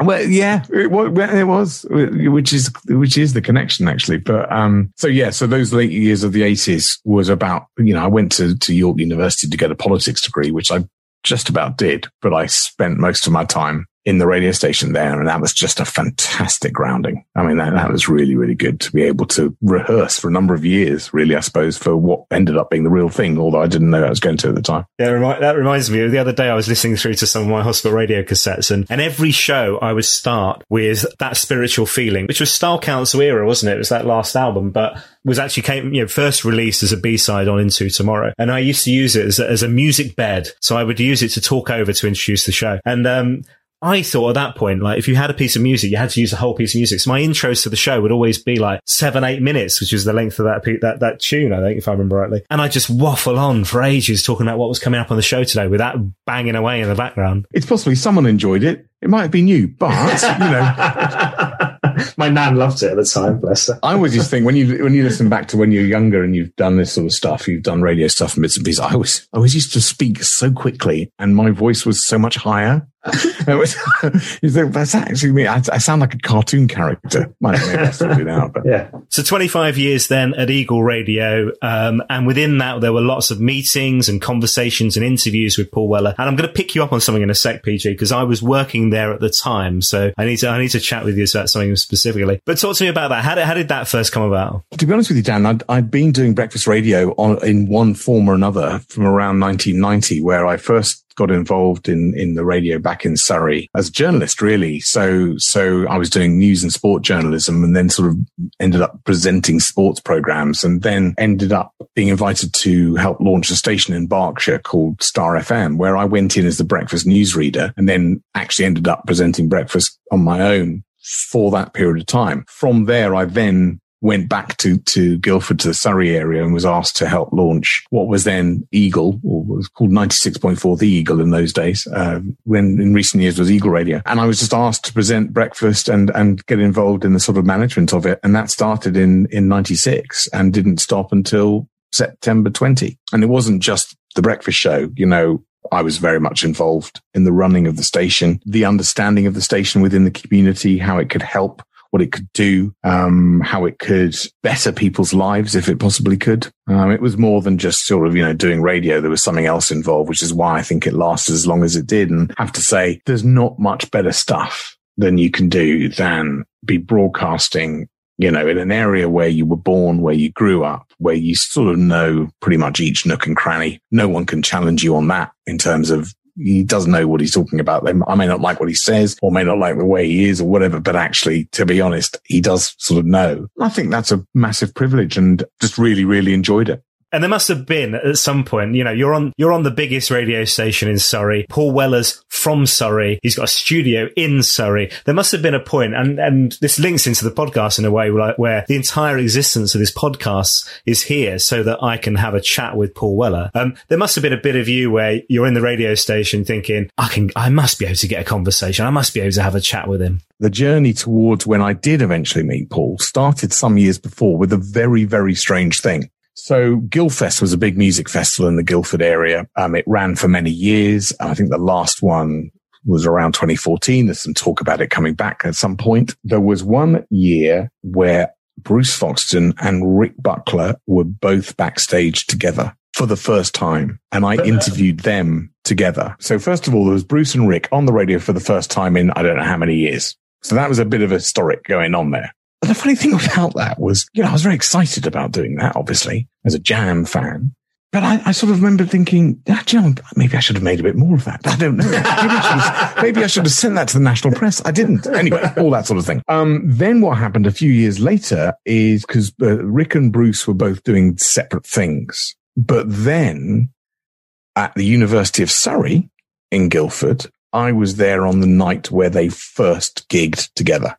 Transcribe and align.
well, 0.06 0.22
yeah, 0.22 0.64
it, 0.70 0.92
it, 0.92 1.44
was, 1.44 1.86
which 1.90 2.52
is 2.52 2.70
which 2.88 3.16
is 3.16 3.32
the 3.32 3.40
connection 3.40 3.88
actually. 3.88 4.18
But 4.18 4.50
um, 4.52 4.92
so 4.96 5.06
yeah, 5.06 5.30
so 5.30 5.46
those 5.46 5.72
late 5.72 5.90
years 5.90 6.22
of 6.22 6.32
the 6.32 6.42
eighties 6.42 7.00
was 7.04 7.28
about 7.28 7.66
you 7.78 7.94
know 7.94 8.04
I 8.04 8.08
went 8.08 8.32
to 8.32 8.56
to 8.56 8.74
York 8.74 8.98
University 8.98 9.48
to 9.48 9.56
get 9.56 9.70
a 9.70 9.76
politics 9.76 10.20
degree, 10.20 10.50
which 10.50 10.70
I 10.70 10.84
just 11.22 11.48
about 11.48 11.78
did, 11.78 12.06
but 12.20 12.34
I 12.34 12.46
spent 12.46 12.98
most 12.98 13.26
of 13.26 13.32
my 13.32 13.44
time 13.44 13.86
in 14.04 14.18
the 14.18 14.26
radio 14.26 14.50
station 14.50 14.92
there. 14.92 15.18
And 15.18 15.28
that 15.28 15.40
was 15.40 15.52
just 15.52 15.80
a 15.80 15.84
fantastic 15.84 16.72
grounding. 16.72 17.24
I 17.36 17.42
mean, 17.44 17.58
that, 17.58 17.74
that 17.74 17.90
was 17.90 18.08
really, 18.08 18.34
really 18.34 18.54
good 18.54 18.80
to 18.80 18.92
be 18.92 19.02
able 19.02 19.26
to 19.26 19.56
rehearse 19.62 20.18
for 20.18 20.28
a 20.28 20.32
number 20.32 20.54
of 20.54 20.64
years, 20.64 21.12
really, 21.14 21.36
I 21.36 21.40
suppose, 21.40 21.78
for 21.78 21.96
what 21.96 22.24
ended 22.30 22.56
up 22.56 22.70
being 22.70 22.84
the 22.84 22.90
real 22.90 23.08
thing, 23.08 23.38
although 23.38 23.62
I 23.62 23.68
didn't 23.68 23.90
know 23.90 24.04
I 24.04 24.10
was 24.10 24.20
going 24.20 24.38
to 24.38 24.48
at 24.48 24.54
the 24.54 24.62
time. 24.62 24.86
Yeah, 24.98 25.36
that 25.40 25.56
reminds 25.56 25.90
me 25.90 26.06
the 26.08 26.18
other 26.18 26.32
day 26.32 26.48
I 26.48 26.54
was 26.54 26.68
listening 26.68 26.96
through 26.96 27.14
to 27.14 27.26
some 27.26 27.42
of 27.42 27.48
my 27.48 27.62
hospital 27.62 27.96
radio 27.96 28.22
cassettes 28.22 28.70
and, 28.70 28.86
and 28.90 29.00
every 29.00 29.30
show 29.30 29.78
I 29.80 29.92
would 29.92 30.04
start 30.04 30.64
with 30.68 31.06
that 31.18 31.36
spiritual 31.36 31.86
feeling, 31.86 32.26
which 32.26 32.40
was 32.40 32.52
Style 32.52 32.80
Council 32.80 33.20
era, 33.20 33.46
wasn't 33.46 33.70
it? 33.70 33.76
It 33.76 33.78
was 33.78 33.90
that 33.90 34.06
last 34.06 34.36
album, 34.36 34.70
but 34.70 35.02
was 35.24 35.38
actually 35.38 35.62
came, 35.62 35.94
you 35.94 36.02
know, 36.02 36.08
first 36.08 36.44
released 36.44 36.82
as 36.82 36.92
a 36.92 36.96
B-side 36.96 37.46
on 37.46 37.60
Into 37.60 37.88
Tomorrow. 37.88 38.32
And 38.38 38.50
I 38.50 38.58
used 38.58 38.84
to 38.84 38.90
use 38.90 39.14
it 39.14 39.26
as 39.26 39.38
a, 39.38 39.48
as 39.48 39.62
a 39.62 39.68
music 39.68 40.16
bed. 40.16 40.48
So 40.60 40.76
I 40.76 40.82
would 40.82 40.98
use 40.98 41.22
it 41.22 41.28
to 41.30 41.40
talk 41.40 41.70
over 41.70 41.92
to 41.92 42.08
introduce 42.08 42.46
the 42.46 42.52
show. 42.52 42.80
And, 42.84 43.06
um, 43.06 43.42
I 43.82 44.02
thought 44.02 44.30
at 44.30 44.34
that 44.34 44.54
point, 44.54 44.80
like 44.80 44.98
if 44.98 45.08
you 45.08 45.16
had 45.16 45.28
a 45.28 45.34
piece 45.34 45.56
of 45.56 45.62
music, 45.62 45.90
you 45.90 45.96
had 45.96 46.10
to 46.10 46.20
use 46.20 46.30
the 46.30 46.36
whole 46.36 46.54
piece 46.54 46.72
of 46.74 46.78
music. 46.78 47.00
So 47.00 47.10
my 47.10 47.20
intros 47.20 47.64
to 47.64 47.68
the 47.68 47.76
show 47.76 48.00
would 48.00 48.12
always 48.12 48.40
be 48.40 48.56
like 48.56 48.80
seven, 48.86 49.24
eight 49.24 49.42
minutes, 49.42 49.80
which 49.80 49.92
is 49.92 50.04
the 50.04 50.12
length 50.12 50.38
of 50.38 50.44
that 50.44 50.62
that 50.80 51.00
that 51.00 51.20
tune, 51.20 51.52
I 51.52 51.60
think, 51.60 51.78
if 51.78 51.88
I 51.88 51.92
remember 51.92 52.16
rightly. 52.16 52.44
And 52.48 52.60
I 52.60 52.68
just 52.68 52.88
waffle 52.88 53.38
on 53.38 53.64
for 53.64 53.82
ages 53.82 54.22
talking 54.22 54.46
about 54.46 54.58
what 54.58 54.68
was 54.68 54.78
coming 54.78 55.00
up 55.00 55.10
on 55.10 55.16
the 55.16 55.22
show 55.22 55.42
today 55.42 55.66
with 55.66 55.78
that 55.78 55.96
banging 56.26 56.54
away 56.54 56.80
in 56.80 56.88
the 56.88 56.94
background. 56.94 57.46
It's 57.52 57.66
possibly 57.66 57.96
someone 57.96 58.26
enjoyed 58.26 58.62
it. 58.62 58.86
It 59.00 59.10
might 59.10 59.22
have 59.22 59.32
been 59.32 59.48
you, 59.48 59.66
but 59.66 59.90
you 60.22 60.38
know. 60.38 61.68
My 62.16 62.28
nan 62.28 62.56
loved 62.56 62.82
it 62.82 62.92
at 62.92 62.96
the 62.96 63.04
time, 63.04 63.40
bless 63.40 63.66
her. 63.66 63.78
I 63.82 63.94
always 63.94 64.14
just 64.14 64.30
think 64.30 64.46
when 64.46 64.56
you 64.56 64.84
when 64.84 64.94
you 64.94 65.02
listen 65.02 65.28
back 65.28 65.48
to 65.48 65.56
when 65.56 65.72
you're 65.72 65.84
younger 65.84 66.22
and 66.22 66.36
you've 66.36 66.54
done 66.56 66.76
this 66.76 66.92
sort 66.92 67.06
of 67.06 67.12
stuff, 67.12 67.48
you've 67.48 67.64
done 67.64 67.82
radio 67.82 68.06
stuff 68.06 68.34
and 68.34 68.42
bits 68.42 68.56
and 68.56 68.64
pieces. 68.64 68.80
I 68.80 68.92
always 68.92 69.28
I 69.32 69.38
always 69.38 69.54
used 69.54 69.72
to 69.72 69.80
speak 69.80 70.22
so 70.22 70.52
quickly, 70.52 71.10
and 71.18 71.34
my 71.34 71.50
voice 71.50 71.84
was 71.84 72.06
so 72.06 72.18
much 72.18 72.36
higher. 72.36 72.86
Was, 73.48 73.76
that's 74.42 74.94
actually 74.94 75.32
me. 75.32 75.46
I, 75.46 75.56
I, 75.72 75.78
sound 75.78 76.00
like 76.00 76.14
a 76.14 76.18
cartoon 76.18 76.68
character. 76.68 77.34
Might 77.40 77.58
maybe 77.58 77.78
I 77.78 77.90
still 77.90 78.16
now, 78.24 78.48
but 78.48 78.62
yeah. 78.66 78.90
So 79.08 79.24
25 79.24 79.76
years 79.76 80.06
then 80.06 80.34
at 80.34 80.50
Eagle 80.50 80.84
Radio, 80.84 81.50
um, 81.62 82.02
and 82.08 82.28
within 82.28 82.58
that 82.58 82.80
there 82.80 82.92
were 82.92 83.00
lots 83.00 83.32
of 83.32 83.40
meetings 83.40 84.08
and 84.08 84.22
conversations 84.22 84.96
and 84.96 85.04
interviews 85.04 85.58
with 85.58 85.72
Paul 85.72 85.88
Weller. 85.88 86.14
And 86.16 86.28
I'm 86.28 86.36
going 86.36 86.48
to 86.48 86.54
pick 86.54 86.76
you 86.76 86.84
up 86.84 86.92
on 86.92 87.00
something 87.00 87.22
in 87.22 87.30
a 87.30 87.34
sec, 87.34 87.64
PG, 87.64 87.90
because 87.90 88.12
I 88.12 88.22
was 88.22 88.40
working 88.40 88.90
there 88.90 89.12
at 89.12 89.20
the 89.20 89.30
time, 89.30 89.82
so 89.82 90.12
I 90.16 90.24
need 90.24 90.36
to 90.38 90.48
I 90.48 90.58
need 90.58 90.70
to 90.70 90.80
chat 90.80 91.04
with 91.04 91.18
you 91.18 91.24
about 91.24 91.50
something 91.50 91.74
specifically. 91.74 92.40
But 92.44 92.58
talk 92.58 92.76
to 92.76 92.84
me 92.84 92.88
about 92.88 93.08
that. 93.08 93.24
How 93.24 93.34
did 93.34 93.44
how 93.44 93.54
did 93.54 93.68
that 93.68 93.88
first 93.88 94.12
come 94.12 94.22
about? 94.22 94.62
To 94.78 94.86
be 94.86 94.92
honest 94.92 95.10
with 95.10 95.16
you, 95.16 95.24
Dan, 95.24 95.44
I'd, 95.44 95.64
I'd 95.68 95.90
been 95.90 96.12
doing 96.12 96.34
breakfast 96.34 96.68
radio 96.68 97.10
on 97.16 97.44
in 97.44 97.68
one 97.68 97.94
form 97.94 98.28
or 98.28 98.34
another 98.34 98.78
from 98.88 99.06
around 99.06 99.40
1990, 99.40 100.20
where 100.22 100.46
I 100.46 100.56
first 100.56 101.02
got 101.14 101.30
involved 101.30 101.88
in 101.88 102.14
in 102.16 102.34
the 102.34 102.44
radio 102.44 102.78
back 102.78 103.04
in 103.04 103.16
Surrey 103.16 103.68
as 103.74 103.88
a 103.88 103.92
journalist, 103.92 104.42
really. 104.42 104.80
So 104.80 105.34
so 105.38 105.86
I 105.88 105.98
was 105.98 106.10
doing 106.10 106.38
news 106.38 106.62
and 106.62 106.72
sport 106.72 107.02
journalism, 107.02 107.64
and 107.64 107.76
then 107.76 107.88
sort 107.88 108.10
of 108.10 108.16
ended 108.60 108.80
up 108.80 109.02
presenting 109.04 109.60
sports 109.60 110.00
programs, 110.00 110.64
and 110.64 110.82
then 110.82 111.14
ended 111.18 111.52
up 111.52 111.72
being 111.94 112.08
invited 112.08 112.52
to 112.54 112.94
help 112.96 113.20
launch 113.20 113.50
a 113.50 113.56
station 113.56 113.94
in 113.94 114.06
Berkshire 114.06 114.58
called 114.58 115.02
Star 115.02 115.36
FM, 115.36 115.76
where 115.76 115.96
I 115.96 116.04
went 116.04 116.36
in 116.36 116.46
as 116.46 116.58
the 116.58 116.64
breakfast 116.64 117.06
newsreader, 117.06 117.72
and 117.76 117.88
then 117.88 118.22
actually 118.34 118.64
ended 118.64 118.88
up 118.88 119.06
presenting 119.06 119.48
breakfast 119.48 119.98
on 120.10 120.22
my 120.22 120.40
own 120.40 120.84
for 121.02 121.50
that 121.50 121.74
period 121.74 122.00
of 122.00 122.06
time. 122.06 122.44
From 122.48 122.84
there, 122.84 123.14
I 123.14 123.24
then 123.24 123.80
went 124.02 124.28
back 124.28 124.56
to, 124.58 124.76
to 124.78 125.16
Guildford 125.18 125.60
to 125.60 125.68
the 125.68 125.74
Surrey 125.74 126.16
area 126.16 126.42
and 126.42 126.52
was 126.52 126.66
asked 126.66 126.96
to 126.96 127.08
help 127.08 127.32
launch 127.32 127.84
what 127.90 128.08
was 128.08 128.24
then 128.24 128.66
Eagle 128.72 129.20
or 129.24 129.44
was 129.44 129.68
called 129.68 129.90
96.4 129.90 130.78
The 130.78 130.88
Eagle 130.88 131.20
in 131.20 131.30
those 131.30 131.52
days, 131.52 131.86
uh, 131.86 132.20
when 132.44 132.80
in 132.80 132.92
recent 132.92 133.22
years 133.22 133.38
was 133.38 133.50
Eagle 133.50 133.70
Radio. 133.70 134.02
And 134.04 134.20
I 134.20 134.26
was 134.26 134.40
just 134.40 134.52
asked 134.52 134.84
to 134.86 134.92
present 134.92 135.32
breakfast 135.32 135.88
and, 135.88 136.10
and 136.10 136.44
get 136.46 136.58
involved 136.58 137.04
in 137.04 137.14
the 137.14 137.20
sort 137.20 137.38
of 137.38 137.46
management 137.46 137.94
of 137.94 138.04
it. 138.04 138.18
And 138.24 138.34
that 138.34 138.50
started 138.50 138.96
in, 138.96 139.26
in 139.30 139.46
96 139.46 140.28
and 140.28 140.52
didn't 140.52 140.78
stop 140.78 141.12
until 141.12 141.68
September 141.92 142.50
20. 142.50 142.98
And 143.12 143.22
it 143.22 143.28
wasn't 143.28 143.62
just 143.62 143.96
the 144.16 144.22
breakfast 144.22 144.58
show, 144.58 144.90
you 144.96 145.06
know, 145.06 145.44
I 145.70 145.82
was 145.82 145.98
very 145.98 146.18
much 146.18 146.44
involved 146.44 147.00
in 147.14 147.22
the 147.24 147.32
running 147.32 147.68
of 147.68 147.76
the 147.76 147.84
station, 147.84 148.42
the 148.44 148.64
understanding 148.64 149.26
of 149.28 149.34
the 149.34 149.40
station 149.40 149.80
within 149.80 150.04
the 150.04 150.10
community, 150.10 150.76
how 150.76 150.98
it 150.98 151.08
could 151.08 151.22
help 151.22 151.62
what 151.92 152.02
it 152.02 152.10
could 152.10 152.26
do, 152.32 152.74
um, 152.84 153.40
how 153.40 153.66
it 153.66 153.78
could 153.78 154.16
better 154.42 154.72
people's 154.72 155.12
lives 155.12 155.54
if 155.54 155.68
it 155.68 155.78
possibly 155.78 156.16
could. 156.16 156.48
Um, 156.66 156.90
it 156.90 157.02
was 157.02 157.18
more 157.18 157.42
than 157.42 157.58
just 157.58 157.84
sort 157.84 158.06
of, 158.06 158.16
you 158.16 158.24
know, 158.24 158.32
doing 158.32 158.62
radio. 158.62 159.00
There 159.00 159.10
was 159.10 159.22
something 159.22 159.46
else 159.46 159.70
involved, 159.70 160.08
which 160.08 160.22
is 160.22 160.32
why 160.32 160.58
I 160.58 160.62
think 160.62 160.86
it 160.86 160.94
lasted 160.94 161.34
as 161.34 161.46
long 161.46 161.62
as 161.62 161.76
it 161.76 161.86
did. 161.86 162.10
And 162.10 162.34
I 162.38 162.42
have 162.42 162.52
to 162.52 162.62
say, 162.62 163.00
there's 163.04 163.24
not 163.24 163.58
much 163.58 163.90
better 163.90 164.10
stuff 164.10 164.76
than 164.96 165.18
you 165.18 165.30
can 165.30 165.50
do 165.50 165.90
than 165.90 166.44
be 166.64 166.78
broadcasting 166.78 167.88
you 168.18 168.30
know, 168.30 168.46
in 168.46 168.58
an 168.58 168.70
area 168.70 169.08
where 169.08 169.28
you 169.28 169.44
were 169.44 169.56
born, 169.56 170.00
where 170.00 170.14
you 170.14 170.30
grew 170.30 170.64
up, 170.64 170.92
where 170.98 171.14
you 171.14 171.34
sort 171.34 171.72
of 171.72 171.78
know 171.78 172.28
pretty 172.40 172.56
much 172.56 172.78
each 172.78 173.04
nook 173.04 173.26
and 173.26 173.36
cranny. 173.36 173.80
No 173.90 174.08
one 174.08 174.26
can 174.26 174.42
challenge 174.42 174.84
you 174.84 174.94
on 174.94 175.08
that 175.08 175.32
in 175.46 175.58
terms 175.58 175.90
of 175.90 176.14
he 176.36 176.62
doesn't 176.64 176.92
know 176.92 177.06
what 177.06 177.20
he's 177.20 177.34
talking 177.34 177.60
about. 177.60 177.88
I 177.88 178.14
may 178.14 178.26
not 178.26 178.40
like 178.40 178.60
what 178.60 178.68
he 178.68 178.74
says 178.74 179.16
or 179.22 179.30
may 179.30 179.44
not 179.44 179.58
like 179.58 179.76
the 179.76 179.84
way 179.84 180.06
he 180.06 180.28
is 180.28 180.40
or 180.40 180.48
whatever, 180.48 180.80
but 180.80 180.96
actually, 180.96 181.44
to 181.52 181.66
be 181.66 181.80
honest, 181.80 182.18
he 182.24 182.40
does 182.40 182.74
sort 182.78 183.00
of 183.00 183.06
know. 183.06 183.48
I 183.60 183.68
think 183.68 183.90
that's 183.90 184.12
a 184.12 184.24
massive 184.34 184.74
privilege 184.74 185.16
and 185.16 185.44
just 185.60 185.78
really, 185.78 186.04
really 186.04 186.34
enjoyed 186.34 186.68
it. 186.68 186.82
And 187.12 187.22
there 187.22 187.28
must 187.28 187.48
have 187.48 187.66
been 187.66 187.94
at 187.94 188.16
some 188.16 188.42
point, 188.42 188.74
you 188.74 188.84
know, 188.84 188.90
you're 188.90 189.12
on, 189.12 189.34
you're 189.36 189.52
on 189.52 189.64
the 189.64 189.70
biggest 189.70 190.10
radio 190.10 190.44
station 190.44 190.88
in 190.88 190.98
Surrey. 190.98 191.44
Paul 191.50 191.72
Weller's 191.72 192.24
from 192.28 192.64
Surrey. 192.64 193.18
He's 193.22 193.36
got 193.36 193.44
a 193.44 193.48
studio 193.48 194.08
in 194.16 194.42
Surrey. 194.42 194.90
There 195.04 195.14
must 195.14 195.30
have 195.32 195.42
been 195.42 195.54
a 195.54 195.60
point, 195.60 195.94
and, 195.94 196.18
and 196.18 196.56
this 196.62 196.78
links 196.78 197.06
into 197.06 197.24
the 197.24 197.30
podcast 197.30 197.78
in 197.78 197.84
a 197.84 197.90
way 197.90 198.10
where, 198.10 198.34
where 198.36 198.64
the 198.66 198.76
entire 198.76 199.18
existence 199.18 199.74
of 199.74 199.78
this 199.78 199.92
podcast 199.92 200.66
is 200.86 201.02
here 201.02 201.38
so 201.38 201.62
that 201.62 201.82
I 201.82 201.98
can 201.98 202.14
have 202.14 202.34
a 202.34 202.40
chat 202.40 202.76
with 202.76 202.94
Paul 202.94 203.16
Weller. 203.16 203.50
Um, 203.54 203.74
there 203.88 203.98
must 203.98 204.14
have 204.14 204.22
been 204.22 204.32
a 204.32 204.40
bit 204.40 204.56
of 204.56 204.68
you 204.68 204.90
where 204.90 205.20
you're 205.28 205.46
in 205.46 205.54
the 205.54 205.60
radio 205.60 205.94
station 205.94 206.44
thinking, 206.44 206.88
I 206.96 207.08
can, 207.08 207.30
I 207.36 207.50
must 207.50 207.78
be 207.78 207.84
able 207.84 207.96
to 207.96 208.08
get 208.08 208.22
a 208.22 208.24
conversation. 208.24 208.86
I 208.86 208.90
must 208.90 209.12
be 209.12 209.20
able 209.20 209.32
to 209.32 209.42
have 209.42 209.54
a 209.54 209.60
chat 209.60 209.86
with 209.86 210.00
him 210.00 210.22
the 210.40 210.50
journey 210.50 210.92
towards 210.92 211.46
when 211.46 211.62
I 211.62 211.72
did 211.72 212.02
eventually 212.02 212.42
meet 212.42 212.68
Paul 212.68 212.98
started 212.98 213.52
some 213.52 213.78
years 213.78 213.96
before 213.96 214.36
with 214.36 214.52
a 214.52 214.56
very, 214.56 215.04
very 215.04 215.36
strange 215.36 215.80
thing. 215.80 216.10
So 216.34 216.76
Guildfest 216.76 217.40
was 217.40 217.52
a 217.52 217.58
big 217.58 217.76
music 217.76 218.08
festival 218.08 218.48
in 218.48 218.56
the 218.56 218.62
Guildford 218.62 219.02
area. 219.02 219.46
Um, 219.56 219.74
it 219.74 219.84
ran 219.86 220.16
for 220.16 220.28
many 220.28 220.50
years. 220.50 221.12
I 221.20 221.34
think 221.34 221.50
the 221.50 221.58
last 221.58 222.02
one 222.02 222.50
was 222.84 223.06
around 223.06 223.32
2014. 223.32 224.06
There's 224.06 224.20
some 224.20 224.34
talk 224.34 224.60
about 224.60 224.80
it 224.80 224.90
coming 224.90 225.14
back 225.14 225.42
at 225.44 225.54
some 225.54 225.76
point. 225.76 226.16
There 226.24 226.40
was 226.40 226.64
one 226.64 227.06
year 227.10 227.70
where 227.82 228.32
Bruce 228.58 228.98
Foxton 228.98 229.54
and 229.60 229.98
Rick 229.98 230.14
Buckler 230.18 230.76
were 230.86 231.04
both 231.04 231.56
backstage 231.56 232.26
together 232.26 232.74
for 232.94 233.06
the 233.06 233.16
first 233.16 233.54
time. 233.54 233.98
And 234.10 234.24
I 234.24 234.36
interviewed 234.44 235.00
them 235.00 235.52
together. 235.64 236.16
So 236.20 236.38
first 236.38 236.66
of 236.68 236.74
all, 236.74 236.84
there 236.84 236.94
was 236.94 237.04
Bruce 237.04 237.34
and 237.34 237.48
Rick 237.48 237.68
on 237.72 237.86
the 237.86 237.92
radio 237.92 238.18
for 238.18 238.32
the 238.32 238.40
first 238.40 238.70
time 238.70 238.96
in 238.96 239.10
I 239.12 239.22
don't 239.22 239.36
know 239.36 239.42
how 239.42 239.56
many 239.56 239.76
years. 239.76 240.16
So 240.42 240.54
that 240.56 240.68
was 240.68 240.78
a 240.78 240.84
bit 240.84 241.02
of 241.02 241.12
a 241.12 241.16
historic 241.16 241.64
going 241.64 241.94
on 241.94 242.10
there. 242.10 242.34
The 242.62 242.74
funny 242.74 242.94
thing 242.94 243.12
about 243.12 243.54
that 243.54 243.78
was, 243.78 244.08
you 244.12 244.22
know, 244.22 244.28
I 244.28 244.32
was 244.32 244.42
very 244.42 244.54
excited 244.54 245.06
about 245.06 245.32
doing 245.32 245.56
that, 245.56 245.76
obviously, 245.76 246.28
as 246.44 246.54
a 246.54 246.58
jam 246.58 247.04
fan. 247.04 247.54
But 247.92 248.04
I, 248.04 248.22
I 248.24 248.32
sort 248.32 248.50
of 248.50 248.62
remember 248.62 248.86
thinking, 248.86 249.42
ah, 249.50 249.62
you 249.68 249.80
know, 249.80 249.94
maybe 250.16 250.34
I 250.34 250.40
should 250.40 250.56
have 250.56 250.62
made 250.62 250.80
a 250.80 250.82
bit 250.82 250.96
more 250.96 251.14
of 251.14 251.24
that. 251.24 251.40
I 251.46 251.56
don't 251.56 251.76
know. 251.76 251.84
Maybe 251.84 251.98
I, 251.98 252.90
have, 252.94 253.02
maybe 253.02 253.22
I 253.22 253.26
should 253.26 253.44
have 253.44 253.52
sent 253.52 253.74
that 253.74 253.88
to 253.88 253.98
the 253.98 254.02
national 254.02 254.32
press. 254.32 254.64
I 254.64 254.70
didn't. 254.70 255.06
Anyway, 255.06 255.42
all 255.58 255.70
that 255.72 255.86
sort 255.86 255.98
of 255.98 256.06
thing. 256.06 256.22
Um, 256.26 256.62
then 256.64 257.02
what 257.02 257.18
happened 257.18 257.46
a 257.46 257.50
few 257.50 257.70
years 257.70 258.00
later 258.00 258.54
is 258.64 259.04
because 259.04 259.32
uh, 259.42 259.62
Rick 259.62 259.94
and 259.94 260.10
Bruce 260.10 260.48
were 260.48 260.54
both 260.54 260.82
doing 260.84 261.18
separate 261.18 261.66
things. 261.66 262.34
But 262.56 262.86
then 262.88 263.68
at 264.56 264.74
the 264.74 264.86
University 264.86 265.42
of 265.42 265.50
Surrey 265.50 266.08
in 266.50 266.70
Guildford, 266.70 267.26
I 267.52 267.72
was 267.72 267.96
there 267.96 268.26
on 268.26 268.40
the 268.40 268.46
night 268.46 268.90
where 268.90 269.10
they 269.10 269.28
first 269.28 270.08
gigged 270.08 270.50
together. 270.54 270.96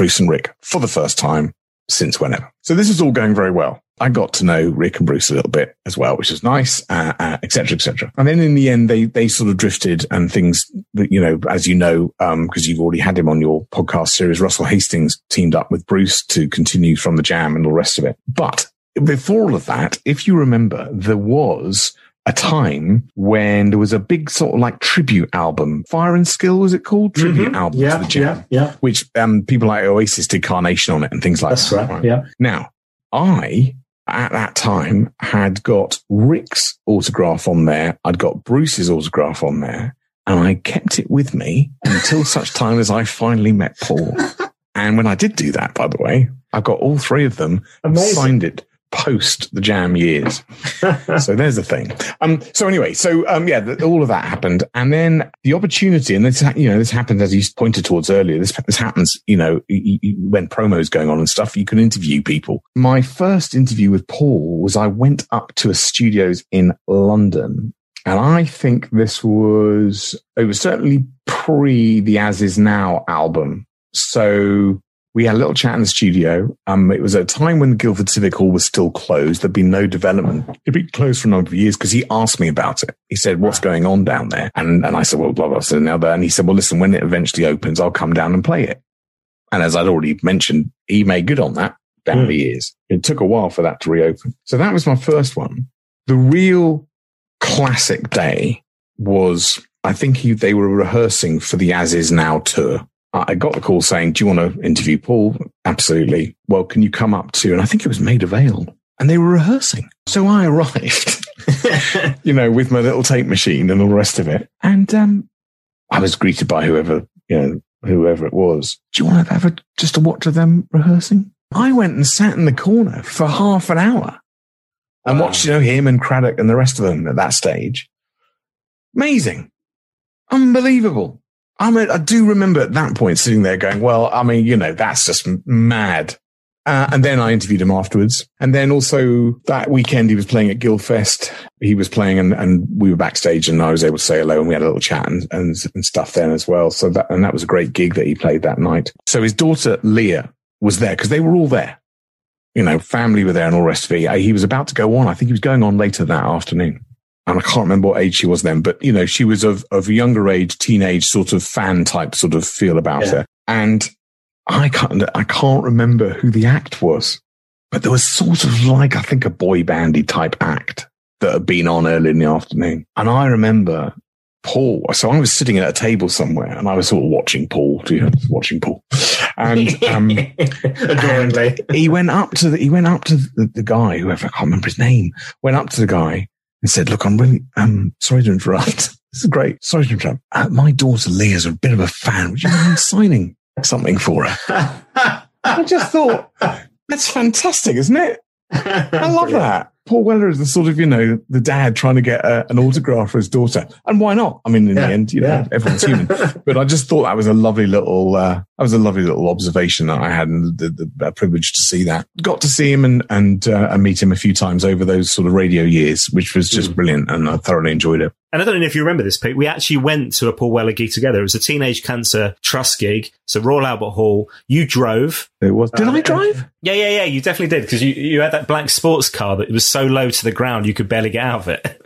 Bruce 0.00 0.18
and 0.18 0.30
Rick 0.30 0.54
for 0.62 0.80
the 0.80 0.88
first 0.88 1.18
time 1.18 1.52
since 1.90 2.18
whenever. 2.18 2.50
So 2.62 2.74
this 2.74 2.88
is 2.88 3.02
all 3.02 3.12
going 3.12 3.34
very 3.34 3.50
well. 3.50 3.82
I 4.00 4.08
got 4.08 4.32
to 4.34 4.46
know 4.46 4.70
Rick 4.70 4.96
and 4.96 5.06
Bruce 5.06 5.28
a 5.28 5.34
little 5.34 5.50
bit 5.50 5.76
as 5.84 5.98
well, 5.98 6.16
which 6.16 6.30
is 6.30 6.42
nice, 6.42 6.82
uh, 6.88 7.12
uh, 7.18 7.36
et 7.42 7.52
cetera, 7.52 7.76
et. 7.76 8.10
And 8.16 8.26
then 8.26 8.40
in 8.40 8.54
the 8.54 8.70
end, 8.70 8.88
they, 8.88 9.04
they 9.04 9.28
sort 9.28 9.50
of 9.50 9.58
drifted 9.58 10.06
and 10.10 10.32
things 10.32 10.64
you 10.94 11.20
know, 11.20 11.38
as 11.50 11.66
you 11.66 11.74
know, 11.74 12.14
um, 12.18 12.48
cause 12.48 12.64
you've 12.64 12.80
already 12.80 12.98
had 12.98 13.18
him 13.18 13.28
on 13.28 13.42
your 13.42 13.66
podcast 13.74 14.08
series, 14.08 14.40
Russell 14.40 14.64
Hastings 14.64 15.20
teamed 15.28 15.54
up 15.54 15.70
with 15.70 15.84
Bruce 15.84 16.24
to 16.28 16.48
continue 16.48 16.96
from 16.96 17.16
the 17.16 17.22
jam 17.22 17.54
and 17.54 17.66
all 17.66 17.72
the 17.72 17.76
rest 17.76 17.98
of 17.98 18.06
it. 18.06 18.16
But 18.26 18.68
before 19.04 19.42
all 19.42 19.54
of 19.54 19.66
that, 19.66 19.98
if 20.06 20.26
you 20.26 20.34
remember, 20.34 20.88
there 20.90 21.18
was 21.18 21.92
a 22.26 22.32
time 22.32 23.08
when 23.14 23.70
there 23.70 23.78
was 23.78 23.92
a 23.92 23.98
big 23.98 24.30
sort 24.30 24.54
of 24.54 24.60
like 24.60 24.80
tribute 24.80 25.30
album. 25.32 25.84
Fire 25.84 26.14
and 26.14 26.28
Skill 26.28 26.58
was 26.58 26.74
it 26.74 26.84
called? 26.84 27.14
Tribute 27.14 27.48
mm-hmm. 27.48 27.54
album 27.54 27.80
yeah, 27.80 27.96
to 27.96 28.02
the 28.02 28.08
Jam. 28.08 28.44
Yeah, 28.50 28.62
yeah. 28.62 28.76
Which 28.80 29.06
um, 29.14 29.42
people 29.42 29.68
like 29.68 29.84
Oasis 29.84 30.28
did 30.28 30.42
Carnation 30.42 30.94
on 30.94 31.04
it 31.04 31.12
and 31.12 31.22
things 31.22 31.42
like 31.42 31.50
That's 31.50 31.70
that. 31.70 31.76
That's 31.76 31.90
right, 31.90 31.96
right. 31.96 32.04
Yeah. 32.04 32.24
Now, 32.38 32.70
I 33.12 33.74
at 34.06 34.32
that 34.32 34.54
time 34.54 35.12
had 35.20 35.62
got 35.62 36.00
Rick's 36.08 36.78
autograph 36.86 37.48
on 37.48 37.64
there. 37.64 37.98
I'd 38.04 38.18
got 38.18 38.44
Bruce's 38.44 38.90
autograph 38.90 39.42
on 39.42 39.60
there. 39.60 39.96
and 40.26 40.40
I 40.40 40.54
kept 40.54 40.98
it 40.98 41.10
with 41.10 41.32
me 41.32 41.70
until 41.84 42.24
such 42.24 42.52
time 42.54 42.78
as 42.78 42.90
I 42.90 43.04
finally 43.04 43.52
met 43.52 43.78
Paul. 43.80 44.16
And 44.74 44.96
when 44.96 45.06
I 45.06 45.14
did 45.16 45.36
do 45.36 45.52
that, 45.52 45.74
by 45.74 45.88
the 45.88 45.96
way, 45.98 46.30
I 46.52 46.60
got 46.60 46.78
all 46.78 46.96
three 46.96 47.24
of 47.24 47.36
them 47.36 47.64
Amazing. 47.82 48.14
signed 48.14 48.44
it 48.44 48.64
post 48.92 49.54
the 49.54 49.60
jam 49.60 49.96
years. 49.96 50.42
so 51.22 51.34
there's 51.34 51.56
the 51.56 51.62
thing. 51.62 51.92
Um, 52.20 52.42
so 52.54 52.66
anyway, 52.66 52.92
so, 52.94 53.26
um, 53.28 53.48
yeah, 53.48 53.60
the, 53.60 53.82
all 53.84 54.02
of 54.02 54.08
that 54.08 54.24
happened. 54.24 54.64
And 54.74 54.92
then 54.92 55.30
the 55.44 55.54
opportunity, 55.54 56.14
and 56.14 56.24
this, 56.24 56.42
you 56.56 56.68
know, 56.68 56.78
this 56.78 56.90
happened 56.90 57.22
as 57.22 57.34
you 57.34 57.42
pointed 57.56 57.84
towards 57.84 58.10
earlier. 58.10 58.38
This, 58.38 58.52
this 58.66 58.76
happens, 58.76 59.20
you 59.26 59.36
know, 59.36 59.60
y- 59.68 59.98
y- 60.02 60.14
when 60.18 60.48
promos 60.48 60.90
going 60.90 61.08
on 61.08 61.18
and 61.18 61.28
stuff, 61.28 61.56
you 61.56 61.64
can 61.64 61.78
interview 61.78 62.22
people. 62.22 62.62
My 62.74 63.02
first 63.02 63.54
interview 63.54 63.90
with 63.90 64.06
Paul 64.06 64.60
was 64.60 64.76
I 64.76 64.86
went 64.86 65.26
up 65.30 65.54
to 65.56 65.70
a 65.70 65.74
studios 65.74 66.44
in 66.50 66.74
London 66.86 67.72
and 68.06 68.18
I 68.18 68.44
think 68.44 68.90
this 68.90 69.22
was, 69.22 70.18
it 70.36 70.44
was 70.44 70.60
certainly 70.60 71.06
pre 71.26 72.00
the 72.00 72.18
As 72.18 72.40
Is 72.40 72.58
Now 72.58 73.04
album. 73.08 73.66
So 73.92 74.80
we 75.12 75.24
had 75.24 75.34
a 75.34 75.38
little 75.38 75.54
chat 75.54 75.74
in 75.74 75.80
the 75.80 75.86
studio. 75.86 76.56
Um, 76.66 76.92
it 76.92 77.02
was 77.02 77.14
at 77.16 77.22
a 77.22 77.24
time 77.24 77.58
when 77.58 77.70
the 77.70 77.76
Guildford 77.76 78.08
Civic 78.08 78.34
Hall 78.34 78.50
was 78.52 78.64
still 78.64 78.90
closed. 78.90 79.42
There'd 79.42 79.52
been 79.52 79.70
no 79.70 79.86
development. 79.86 80.48
It'd 80.64 80.74
been 80.74 80.88
closed 80.92 81.22
for 81.22 81.28
a 81.28 81.30
number 81.32 81.48
of 81.48 81.54
years 81.54 81.76
because 81.76 81.90
he 81.90 82.04
asked 82.10 82.38
me 82.38 82.46
about 82.48 82.82
it. 82.84 82.94
He 83.08 83.16
said, 83.16 83.40
what's 83.40 83.58
going 83.58 83.86
on 83.86 84.04
down 84.04 84.28
there? 84.28 84.52
And, 84.54 84.84
and 84.86 84.96
I 84.96 85.02
said, 85.02 85.18
well, 85.18 85.32
blah, 85.32 85.48
blah, 85.48 85.58
blah, 85.60 85.78
now 85.80 85.98
that. 85.98 86.14
And 86.14 86.22
he 86.22 86.28
said, 86.28 86.46
well, 86.46 86.54
listen, 86.54 86.78
when 86.78 86.94
it 86.94 87.02
eventually 87.02 87.44
opens, 87.44 87.80
I'll 87.80 87.90
come 87.90 88.12
down 88.12 88.34
and 88.34 88.44
play 88.44 88.64
it. 88.64 88.80
And 89.50 89.62
as 89.64 89.74
I'd 89.74 89.88
already 89.88 90.18
mentioned, 90.22 90.70
he 90.86 91.02
made 91.02 91.26
good 91.26 91.40
on 91.40 91.54
that 91.54 91.76
down 92.04 92.18
Mm. 92.18 92.28
the 92.28 92.36
years. 92.36 92.76
It 92.88 93.02
took 93.02 93.18
a 93.20 93.26
while 93.26 93.50
for 93.50 93.62
that 93.62 93.80
to 93.80 93.90
reopen. 93.90 94.36
So 94.44 94.56
that 94.58 94.72
was 94.72 94.86
my 94.86 94.94
first 94.94 95.36
one. 95.36 95.66
The 96.06 96.14
real 96.14 96.88
classic 97.40 98.10
day 98.10 98.62
was, 98.96 99.60
I 99.82 99.92
think 99.92 100.18
he, 100.18 100.34
they 100.34 100.54
were 100.54 100.68
rehearsing 100.68 101.40
for 101.40 101.56
the 101.56 101.72
As 101.72 101.94
Is 101.94 102.12
Now 102.12 102.40
tour. 102.40 102.86
I 103.12 103.34
got 103.34 103.54
the 103.54 103.60
call 103.60 103.82
saying, 103.82 104.12
do 104.12 104.24
you 104.24 104.32
want 104.32 104.54
to 104.54 104.60
interview 104.62 104.96
Paul? 104.98 105.36
Absolutely. 105.64 106.36
Well, 106.46 106.64
can 106.64 106.82
you 106.82 106.90
come 106.90 107.12
up 107.12 107.32
to, 107.32 107.52
and 107.52 107.60
I 107.60 107.64
think 107.64 107.84
it 107.84 107.88
was 107.88 107.98
Maida 108.00 108.26
Vale 108.26 108.66
and 109.00 109.10
they 109.10 109.18
were 109.18 109.30
rehearsing. 109.30 109.88
So 110.06 110.26
I 110.28 110.46
arrived, 110.46 111.24
you 112.22 112.32
know, 112.32 112.50
with 112.52 112.70
my 112.70 112.80
little 112.80 113.02
tape 113.02 113.26
machine 113.26 113.68
and 113.70 113.80
all 113.82 113.88
the 113.88 113.94
rest 113.94 114.18
of 114.18 114.28
it. 114.28 114.48
And, 114.62 114.94
um, 114.94 115.28
I 115.90 115.98
was 115.98 116.14
greeted 116.14 116.46
by 116.46 116.64
whoever, 116.66 117.04
you 117.28 117.40
know, 117.40 117.60
whoever 117.82 118.26
it 118.26 118.32
was. 118.32 118.78
Do 118.92 119.02
you 119.02 119.10
want 119.10 119.26
to 119.26 119.32
have 119.34 119.44
a, 119.44 119.56
just 119.76 119.96
a 119.96 120.00
watch 120.00 120.26
of 120.26 120.34
them 120.34 120.68
rehearsing? 120.70 121.32
I 121.52 121.72
went 121.72 121.94
and 121.94 122.06
sat 122.06 122.36
in 122.36 122.44
the 122.44 122.52
corner 122.52 123.02
for 123.02 123.26
half 123.26 123.70
an 123.70 123.78
hour 123.78 124.20
and 125.04 125.18
Wow. 125.18 125.26
watched, 125.26 125.44
you 125.46 125.50
know, 125.50 125.58
him 125.60 125.88
and 125.88 126.00
Cradock 126.00 126.38
and 126.38 126.48
the 126.48 126.54
rest 126.54 126.78
of 126.78 126.84
them 126.84 127.08
at 127.08 127.16
that 127.16 127.32
stage. 127.32 127.88
Amazing. 128.94 129.50
Unbelievable. 130.30 131.19
I 131.60 131.70
mean, 131.70 131.90
I 131.90 131.98
do 131.98 132.26
remember 132.26 132.60
at 132.60 132.72
that 132.72 132.96
point 132.96 133.18
sitting 133.18 133.42
there 133.42 133.58
going, 133.58 133.80
well, 133.80 134.08
I 134.12 134.22
mean, 134.22 134.46
you 134.46 134.56
know, 134.56 134.72
that's 134.72 135.04
just 135.04 135.28
mad. 135.46 136.16
Uh, 136.64 136.88
and 136.92 137.04
then 137.04 137.20
I 137.20 137.32
interviewed 137.32 137.60
him 137.60 137.70
afterwards. 137.70 138.26
And 138.38 138.54
then 138.54 138.70
also 138.70 139.32
that 139.44 139.70
weekend 139.70 140.08
he 140.08 140.16
was 140.16 140.24
playing 140.24 140.50
at 140.50 140.58
Guildfest. 140.58 141.30
He 141.60 141.74
was 141.74 141.88
playing 141.88 142.18
and, 142.18 142.32
and 142.32 142.66
we 142.74 142.90
were 142.90 142.96
backstage 142.96 143.48
and 143.48 143.62
I 143.62 143.70
was 143.70 143.84
able 143.84 143.98
to 143.98 144.04
say 144.04 144.20
hello 144.20 144.38
and 144.38 144.48
we 144.48 144.54
had 144.54 144.62
a 144.62 144.66
little 144.66 144.80
chat 144.80 145.06
and, 145.06 145.26
and, 145.32 145.54
and 145.74 145.84
stuff 145.84 146.14
then 146.14 146.30
as 146.30 146.48
well. 146.48 146.70
So 146.70 146.88
that, 146.90 147.06
and 147.10 147.22
that 147.24 147.32
was 147.32 147.42
a 147.42 147.46
great 147.46 147.74
gig 147.74 147.94
that 147.94 148.06
he 148.06 148.14
played 148.14 148.42
that 148.42 148.58
night. 148.58 148.92
So 149.06 149.22
his 149.22 149.34
daughter 149.34 149.78
Leah 149.82 150.32
was 150.60 150.78
there 150.78 150.96
because 150.96 151.10
they 151.10 151.20
were 151.20 151.34
all 151.34 151.48
there. 151.48 151.78
You 152.54 152.62
know, 152.62 152.78
family 152.78 153.24
were 153.24 153.32
there 153.32 153.46
and 153.46 153.54
all 153.54 153.62
rest 153.62 153.84
of 153.84 153.92
it. 153.92 154.20
He 154.20 154.32
was 154.32 154.44
about 154.44 154.68
to 154.68 154.74
go 154.74 154.96
on. 154.96 155.08
I 155.08 155.14
think 155.14 155.28
he 155.28 155.32
was 155.32 155.40
going 155.40 155.62
on 155.62 155.76
later 155.76 156.04
that 156.06 156.24
afternoon 156.24 156.84
and 157.30 157.38
I 157.38 157.42
can't 157.42 157.60
remember 157.64 157.88
what 157.88 158.00
age 158.00 158.14
she 158.16 158.26
was 158.26 158.42
then, 158.42 158.60
but 158.60 158.82
you 158.82 158.92
know, 158.92 159.06
she 159.06 159.24
was 159.24 159.44
of, 159.44 159.64
of 159.70 159.88
younger 159.88 160.28
age, 160.28 160.58
teenage 160.58 161.06
sort 161.06 161.32
of 161.32 161.42
fan 161.42 161.84
type 161.84 162.14
sort 162.14 162.34
of 162.34 162.44
feel 162.46 162.78
about 162.78 163.04
Yeah. 163.04 163.10
her. 163.10 163.26
And 163.48 163.88
I 164.46 164.68
can't, 164.68 165.02
I 165.14 165.24
can't 165.24 165.64
remember 165.64 166.10
who 166.14 166.30
the 166.30 166.46
act 166.46 166.82
was, 166.82 167.20
but 167.70 167.82
there 167.82 167.90
was 167.92 168.04
sort 168.04 168.44
of 168.44 168.64
like, 168.64 168.96
I 168.96 169.02
think 169.02 169.24
a 169.24 169.30
boy 169.30 169.62
bandy 169.62 170.02
type 170.02 170.36
act 170.40 170.86
that 171.20 171.32
had 171.32 171.46
been 171.46 171.68
on 171.68 171.86
early 171.86 172.10
in 172.10 172.18
the 172.18 172.24
afternoon. 172.26 172.86
And 172.96 173.08
I 173.08 173.26
remember 173.26 173.94
Paul. 174.42 174.84
So 174.92 175.10
I 175.10 175.20
was 175.20 175.32
sitting 175.32 175.58
at 175.58 175.68
a 175.68 175.72
table 175.72 176.08
somewhere 176.08 176.46
and 176.56 176.66
I 176.68 176.74
was 176.74 176.88
sort 176.88 177.04
of 177.04 177.10
watching 177.10 177.46
Paul, 177.48 177.82
you 177.90 178.00
know, 178.00 178.10
watching 178.30 178.58
Paul. 178.60 178.82
And, 179.36 179.82
um, 179.84 180.10
Adoringly. 180.64 181.56
he 181.72 181.88
went 181.88 182.10
up 182.10 182.32
to 182.36 182.50
the, 182.50 182.56
he 182.58 182.70
went 182.70 182.86
up 182.86 183.04
to 183.04 183.16
the, 183.16 183.50
the 183.54 183.62
guy, 183.62 183.98
whoever, 183.98 184.26
I 184.26 184.30
can't 184.30 184.44
remember 184.46 184.66
his 184.66 184.78
name, 184.78 185.12
went 185.42 185.56
up 185.56 185.70
to 185.70 185.80
the 185.80 185.86
guy 185.86 186.28
and 186.62 186.70
said, 186.70 186.90
look, 186.90 187.04
I'm 187.04 187.16
really, 187.16 187.44
um, 187.56 187.94
sorry 188.00 188.22
to 188.24 188.32
interrupt. 188.32 188.90
This 189.12 189.24
is 189.24 189.28
great. 189.28 189.64
Sorry 189.64 189.86
to 189.86 189.94
interrupt. 189.94 190.20
Uh, 190.30 190.48
my 190.50 190.70
daughter 190.70 191.10
Leah's 191.10 191.44
a 191.44 191.50
bit 191.50 191.72
of 191.72 191.80
a 191.80 191.88
fan. 191.88 192.30
Would 192.30 192.44
you 192.44 192.48
mind 192.48 192.78
signing 192.78 193.34
something 193.60 193.98
for 193.98 194.24
her? 194.24 194.84
I 195.42 195.64
just 195.64 195.90
thought, 195.90 196.30
that's 196.88 197.10
fantastic, 197.10 197.74
isn't 197.74 197.96
it? 197.96 198.20
I 198.52 199.10
love 199.10 199.32
that. 199.32 199.72
Paul 199.86 200.04
Weller 200.04 200.28
is 200.28 200.38
the 200.38 200.46
sort 200.46 200.68
of, 200.68 200.78
you 200.78 200.86
know, 200.86 201.18
the 201.28 201.40
dad 201.40 201.74
trying 201.74 201.96
to 201.96 202.00
get 202.02 202.24
a, 202.24 202.48
an 202.50 202.58
autograph 202.58 203.10
for 203.10 203.18
his 203.18 203.28
daughter. 203.28 203.66
And 203.86 203.98
why 204.00 204.14
not? 204.14 204.40
I 204.44 204.50
mean, 204.50 204.68
in 204.68 204.76
Yeah, 204.76 204.86
the 204.86 204.92
end, 204.92 205.12
you 205.12 205.20
know, 205.22 205.28
yeah. 205.28 205.48
everyone's 205.52 205.82
human. 205.84 206.06
but 206.46 206.56
I 206.56 206.64
just 206.64 206.86
thought 206.88 207.02
that 207.04 207.16
was 207.16 207.26
a 207.26 207.32
lovely 207.34 207.66
little, 207.66 208.14
uh, 208.16 208.34
that 208.34 208.62
was 208.62 208.72
a 208.72 208.78
lovely 208.78 209.02
little 209.02 209.28
observation 209.28 209.86
that 209.88 210.00
I 210.00 210.10
had 210.10 210.28
and 210.28 210.56
the, 210.58 210.68
the, 210.68 210.90
the 210.96 211.12
privilege 211.12 211.52
to 211.54 211.62
see 211.62 211.82
that. 211.84 212.06
Got 212.22 212.40
to 212.42 212.48
see 212.48 212.70
him 212.70 212.84
and, 212.84 213.02
and, 213.10 213.48
uh, 213.48 213.68
and 213.70 213.82
meet 213.82 214.02
him 214.02 214.12
a 214.12 214.16
few 214.16 214.34
times 214.34 214.64
over 214.64 214.84
those 214.84 215.10
sort 215.10 215.26
of 215.26 215.32
radio 215.32 215.62
years, 215.62 216.06
which 216.12 216.34
was 216.34 216.48
just 216.48 216.70
Mm. 216.70 216.74
brilliant. 216.74 217.10
And 217.10 217.28
I 217.28 217.36
thoroughly 217.38 217.72
enjoyed 217.72 218.00
it. 218.02 218.12
And 218.32 218.40
I 218.40 218.44
don't 218.44 218.60
know 218.60 218.66
if 218.66 218.76
you 218.76 218.82
remember 218.82 219.02
this, 219.02 219.16
Pete. 219.16 219.36
We 219.36 219.48
actually 219.48 219.78
went 219.78 220.12
to 220.16 220.28
a 220.28 220.32
Paul 220.32 220.52
Weller 220.52 220.70
gig 220.70 220.92
together. 220.92 221.18
It 221.18 221.22
was 221.22 221.34
a 221.34 221.40
Teenage 221.40 221.82
Cancer 221.82 222.36
Trust 222.42 222.78
gig. 222.78 223.10
So 223.26 223.40
Royal 223.40 223.66
Albert 223.66 223.90
Hall. 223.90 224.30
You 224.46 224.64
drove. 224.66 225.28
It 225.40 225.50
was, 225.50 225.72
did 225.72 225.88
Uh, 225.88 225.92
I 225.92 226.00
drive? 226.00 226.44
Yeah, 226.62 226.74
yeah, 226.74 226.90
yeah. 226.90 227.04
You 227.04 227.20
definitely 227.20 227.48
did 227.56 227.62
because 227.62 227.82
you, 227.82 227.92
you 227.92 228.20
had 228.20 228.30
that 228.32 228.46
black 228.46 228.70
sports 228.70 229.08
car 229.08 229.36
that 229.38 229.50
was 229.50 229.66
so 229.70 229.84
low 229.86 230.10
to 230.10 230.24
the 230.24 230.32
ground 230.32 230.66
you 230.66 230.74
could 230.74 230.88
barely 230.88 231.10
get 231.10 231.24
out 231.24 231.40
of 231.40 231.48
it. 231.48 231.80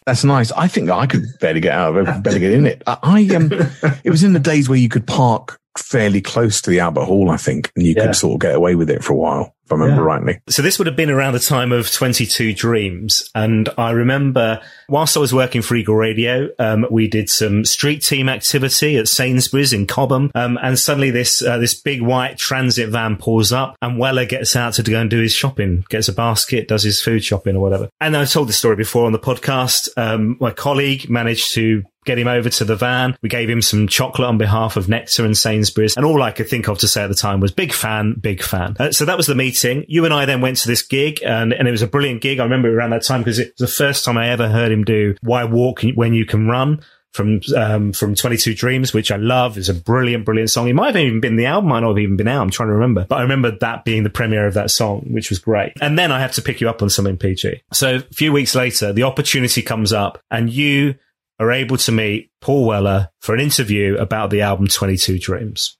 That's 0.06 0.24
nice. 0.24 0.50
I 0.52 0.68
think 0.68 0.90
I 0.90 1.06
could 1.06 1.22
barely 1.40 1.60
get 1.60 1.72
out 1.72 1.96
of 1.96 2.08
it, 2.08 2.22
barely 2.22 2.40
get 2.40 2.52
in 2.52 2.66
it. 2.66 2.82
I, 2.86 3.28
um, 3.36 3.50
it 4.04 4.10
was 4.10 4.24
in 4.24 4.32
the 4.32 4.40
days 4.40 4.68
where 4.68 4.78
you 4.78 4.88
could 4.88 5.06
park 5.06 5.60
fairly 5.76 6.20
close 6.20 6.60
to 6.62 6.70
the 6.70 6.80
Albert 6.80 7.04
Hall, 7.04 7.30
I 7.30 7.36
think, 7.36 7.70
and 7.76 7.86
you 7.86 7.94
Yeah. 7.96 8.06
could 8.06 8.16
sort 8.16 8.34
of 8.34 8.40
get 8.40 8.54
away 8.54 8.74
with 8.74 8.90
it 8.90 9.04
for 9.04 9.12
a 9.12 9.16
while, 9.16 9.54
if 9.68 9.72
I 9.72 9.76
remember 9.76 10.02
Yeah. 10.02 10.06
rightly. 10.06 10.38
So 10.48 10.62
this 10.62 10.78
would 10.78 10.86
have 10.86 10.96
been 10.96 11.10
around 11.10 11.34
the 11.34 11.38
time 11.40 11.72
of 11.72 11.90
22 11.92 12.54
Dreams. 12.54 13.28
And 13.34 13.68
I 13.76 13.90
remember 13.90 14.60
whilst 14.88 15.16
I 15.16 15.20
was 15.20 15.34
working 15.34 15.60
for 15.62 15.76
Eagle 15.76 15.94
Radio, 15.96 16.48
um, 16.58 16.86
we 16.90 17.06
did 17.08 17.28
some 17.28 17.64
street 17.64 18.02
team 18.02 18.28
activity 18.28 18.96
at 18.96 19.08
Sainsbury's 19.08 19.72
in 19.72 19.86
Cobham. 19.86 20.30
Um, 20.34 20.58
and 20.62 20.78
suddenly 20.78 21.10
this, 21.10 21.42
uh, 21.42 21.58
this 21.58 21.74
big 21.74 22.00
white 22.00 22.38
transit 22.38 22.88
van 22.88 23.16
pulls 23.16 23.52
up 23.52 23.76
and 23.82 23.98
Weller 23.98 24.24
gets 24.24 24.56
out 24.56 24.72
to 24.74 24.82
go 24.82 24.98
and 25.00 25.10
do 25.10 25.20
his 25.20 25.32
shopping, 25.32 25.84
gets 25.90 26.08
a 26.08 26.12
basket, 26.12 26.68
does 26.68 26.82
his 26.82 27.02
food 27.02 27.22
shopping 27.22 27.56
or 27.56 27.60
whatever. 27.60 27.88
And 28.00 28.16
I've 28.16 28.30
told 28.30 28.48
this 28.48 28.58
story 28.58 28.76
before 28.76 29.04
on 29.04 29.12
the 29.12 29.18
podcast. 29.18 29.88
Um, 29.96 30.36
my 30.40 30.50
colleague 30.50 31.10
managed 31.10 31.52
to 31.54 31.82
get 32.08 32.18
him 32.18 32.26
over 32.26 32.48
to 32.48 32.64
the 32.64 32.74
van. 32.74 33.16
We 33.22 33.28
gave 33.28 33.48
him 33.48 33.62
some 33.62 33.86
chocolate 33.86 34.28
on 34.28 34.38
behalf 34.38 34.76
of 34.76 34.88
Nectar 34.88 35.24
and 35.24 35.36
Sainsbury's. 35.36 35.96
And 35.96 36.06
all 36.06 36.22
I 36.22 36.32
could 36.32 36.48
think 36.48 36.68
of 36.68 36.78
to 36.78 36.88
say 36.88 37.02
at 37.02 37.08
the 37.08 37.14
time 37.14 37.38
was 37.38 37.52
big 37.52 37.72
fan, 37.72 38.14
big 38.14 38.42
fan. 38.42 38.76
Uh, 38.78 38.92
so 38.92 39.04
that 39.04 39.16
was 39.16 39.26
the 39.26 39.34
meeting. 39.34 39.84
You 39.88 40.04
and 40.06 40.14
I 40.14 40.24
then 40.24 40.40
went 40.40 40.56
to 40.58 40.68
this 40.68 40.82
gig 40.82 41.20
and, 41.22 41.52
and 41.52 41.68
it 41.68 41.70
was 41.70 41.82
a 41.82 41.86
brilliant 41.86 42.22
gig. 42.22 42.40
I 42.40 42.44
remember 42.44 42.74
around 42.74 42.90
that 42.90 43.04
time 43.04 43.20
because 43.20 43.38
it 43.38 43.52
was 43.58 43.70
the 43.70 43.76
first 43.76 44.04
time 44.04 44.16
I 44.16 44.30
ever 44.30 44.48
heard 44.48 44.72
him 44.72 44.84
do 44.84 45.16
Why 45.22 45.44
Walk 45.44 45.82
When 45.94 46.14
You 46.14 46.24
Can 46.24 46.48
Run 46.48 46.80
from, 47.12 47.40
um, 47.56 47.92
from 47.92 48.14
22 48.14 48.54
Dreams, 48.54 48.94
which 48.94 49.10
I 49.10 49.16
love. 49.16 49.58
is 49.58 49.68
a 49.68 49.74
brilliant, 49.74 50.24
brilliant 50.24 50.50
song. 50.50 50.68
It 50.68 50.74
might 50.74 50.94
have 50.94 51.04
even 51.04 51.20
been 51.20 51.36
the 51.36 51.46
album, 51.46 51.68
might 51.68 51.80
not 51.80 51.88
have 51.88 51.98
even 51.98 52.16
been 52.16 52.28
out. 52.28 52.42
I'm 52.42 52.50
trying 52.50 52.68
to 52.68 52.74
remember, 52.74 53.06
but 53.08 53.16
I 53.16 53.22
remember 53.22 53.50
that 53.50 53.84
being 53.84 54.02
the 54.02 54.10
premiere 54.10 54.46
of 54.46 54.54
that 54.54 54.70
song, 54.70 55.06
which 55.10 55.28
was 55.30 55.38
great. 55.38 55.72
And 55.80 55.98
then 55.98 56.12
I 56.12 56.20
have 56.20 56.32
to 56.32 56.42
pick 56.42 56.60
you 56.60 56.68
up 56.68 56.80
on 56.80 56.90
something, 56.90 57.16
PG. 57.18 57.62
So 57.72 57.96
a 57.96 58.00
few 58.00 58.32
weeks 58.32 58.54
later, 58.54 58.92
the 58.92 59.02
opportunity 59.02 59.60
comes 59.62 59.92
up 59.92 60.22
and 60.30 60.48
you 60.48 60.94
are 61.38 61.52
able 61.52 61.76
to 61.76 61.92
meet 61.92 62.30
Paul 62.40 62.66
Weller 62.66 63.10
for 63.20 63.34
an 63.34 63.40
interview 63.40 63.96
about 63.96 64.30
the 64.30 64.42
album 64.42 64.68
22 64.68 65.18
Dreams. 65.18 65.76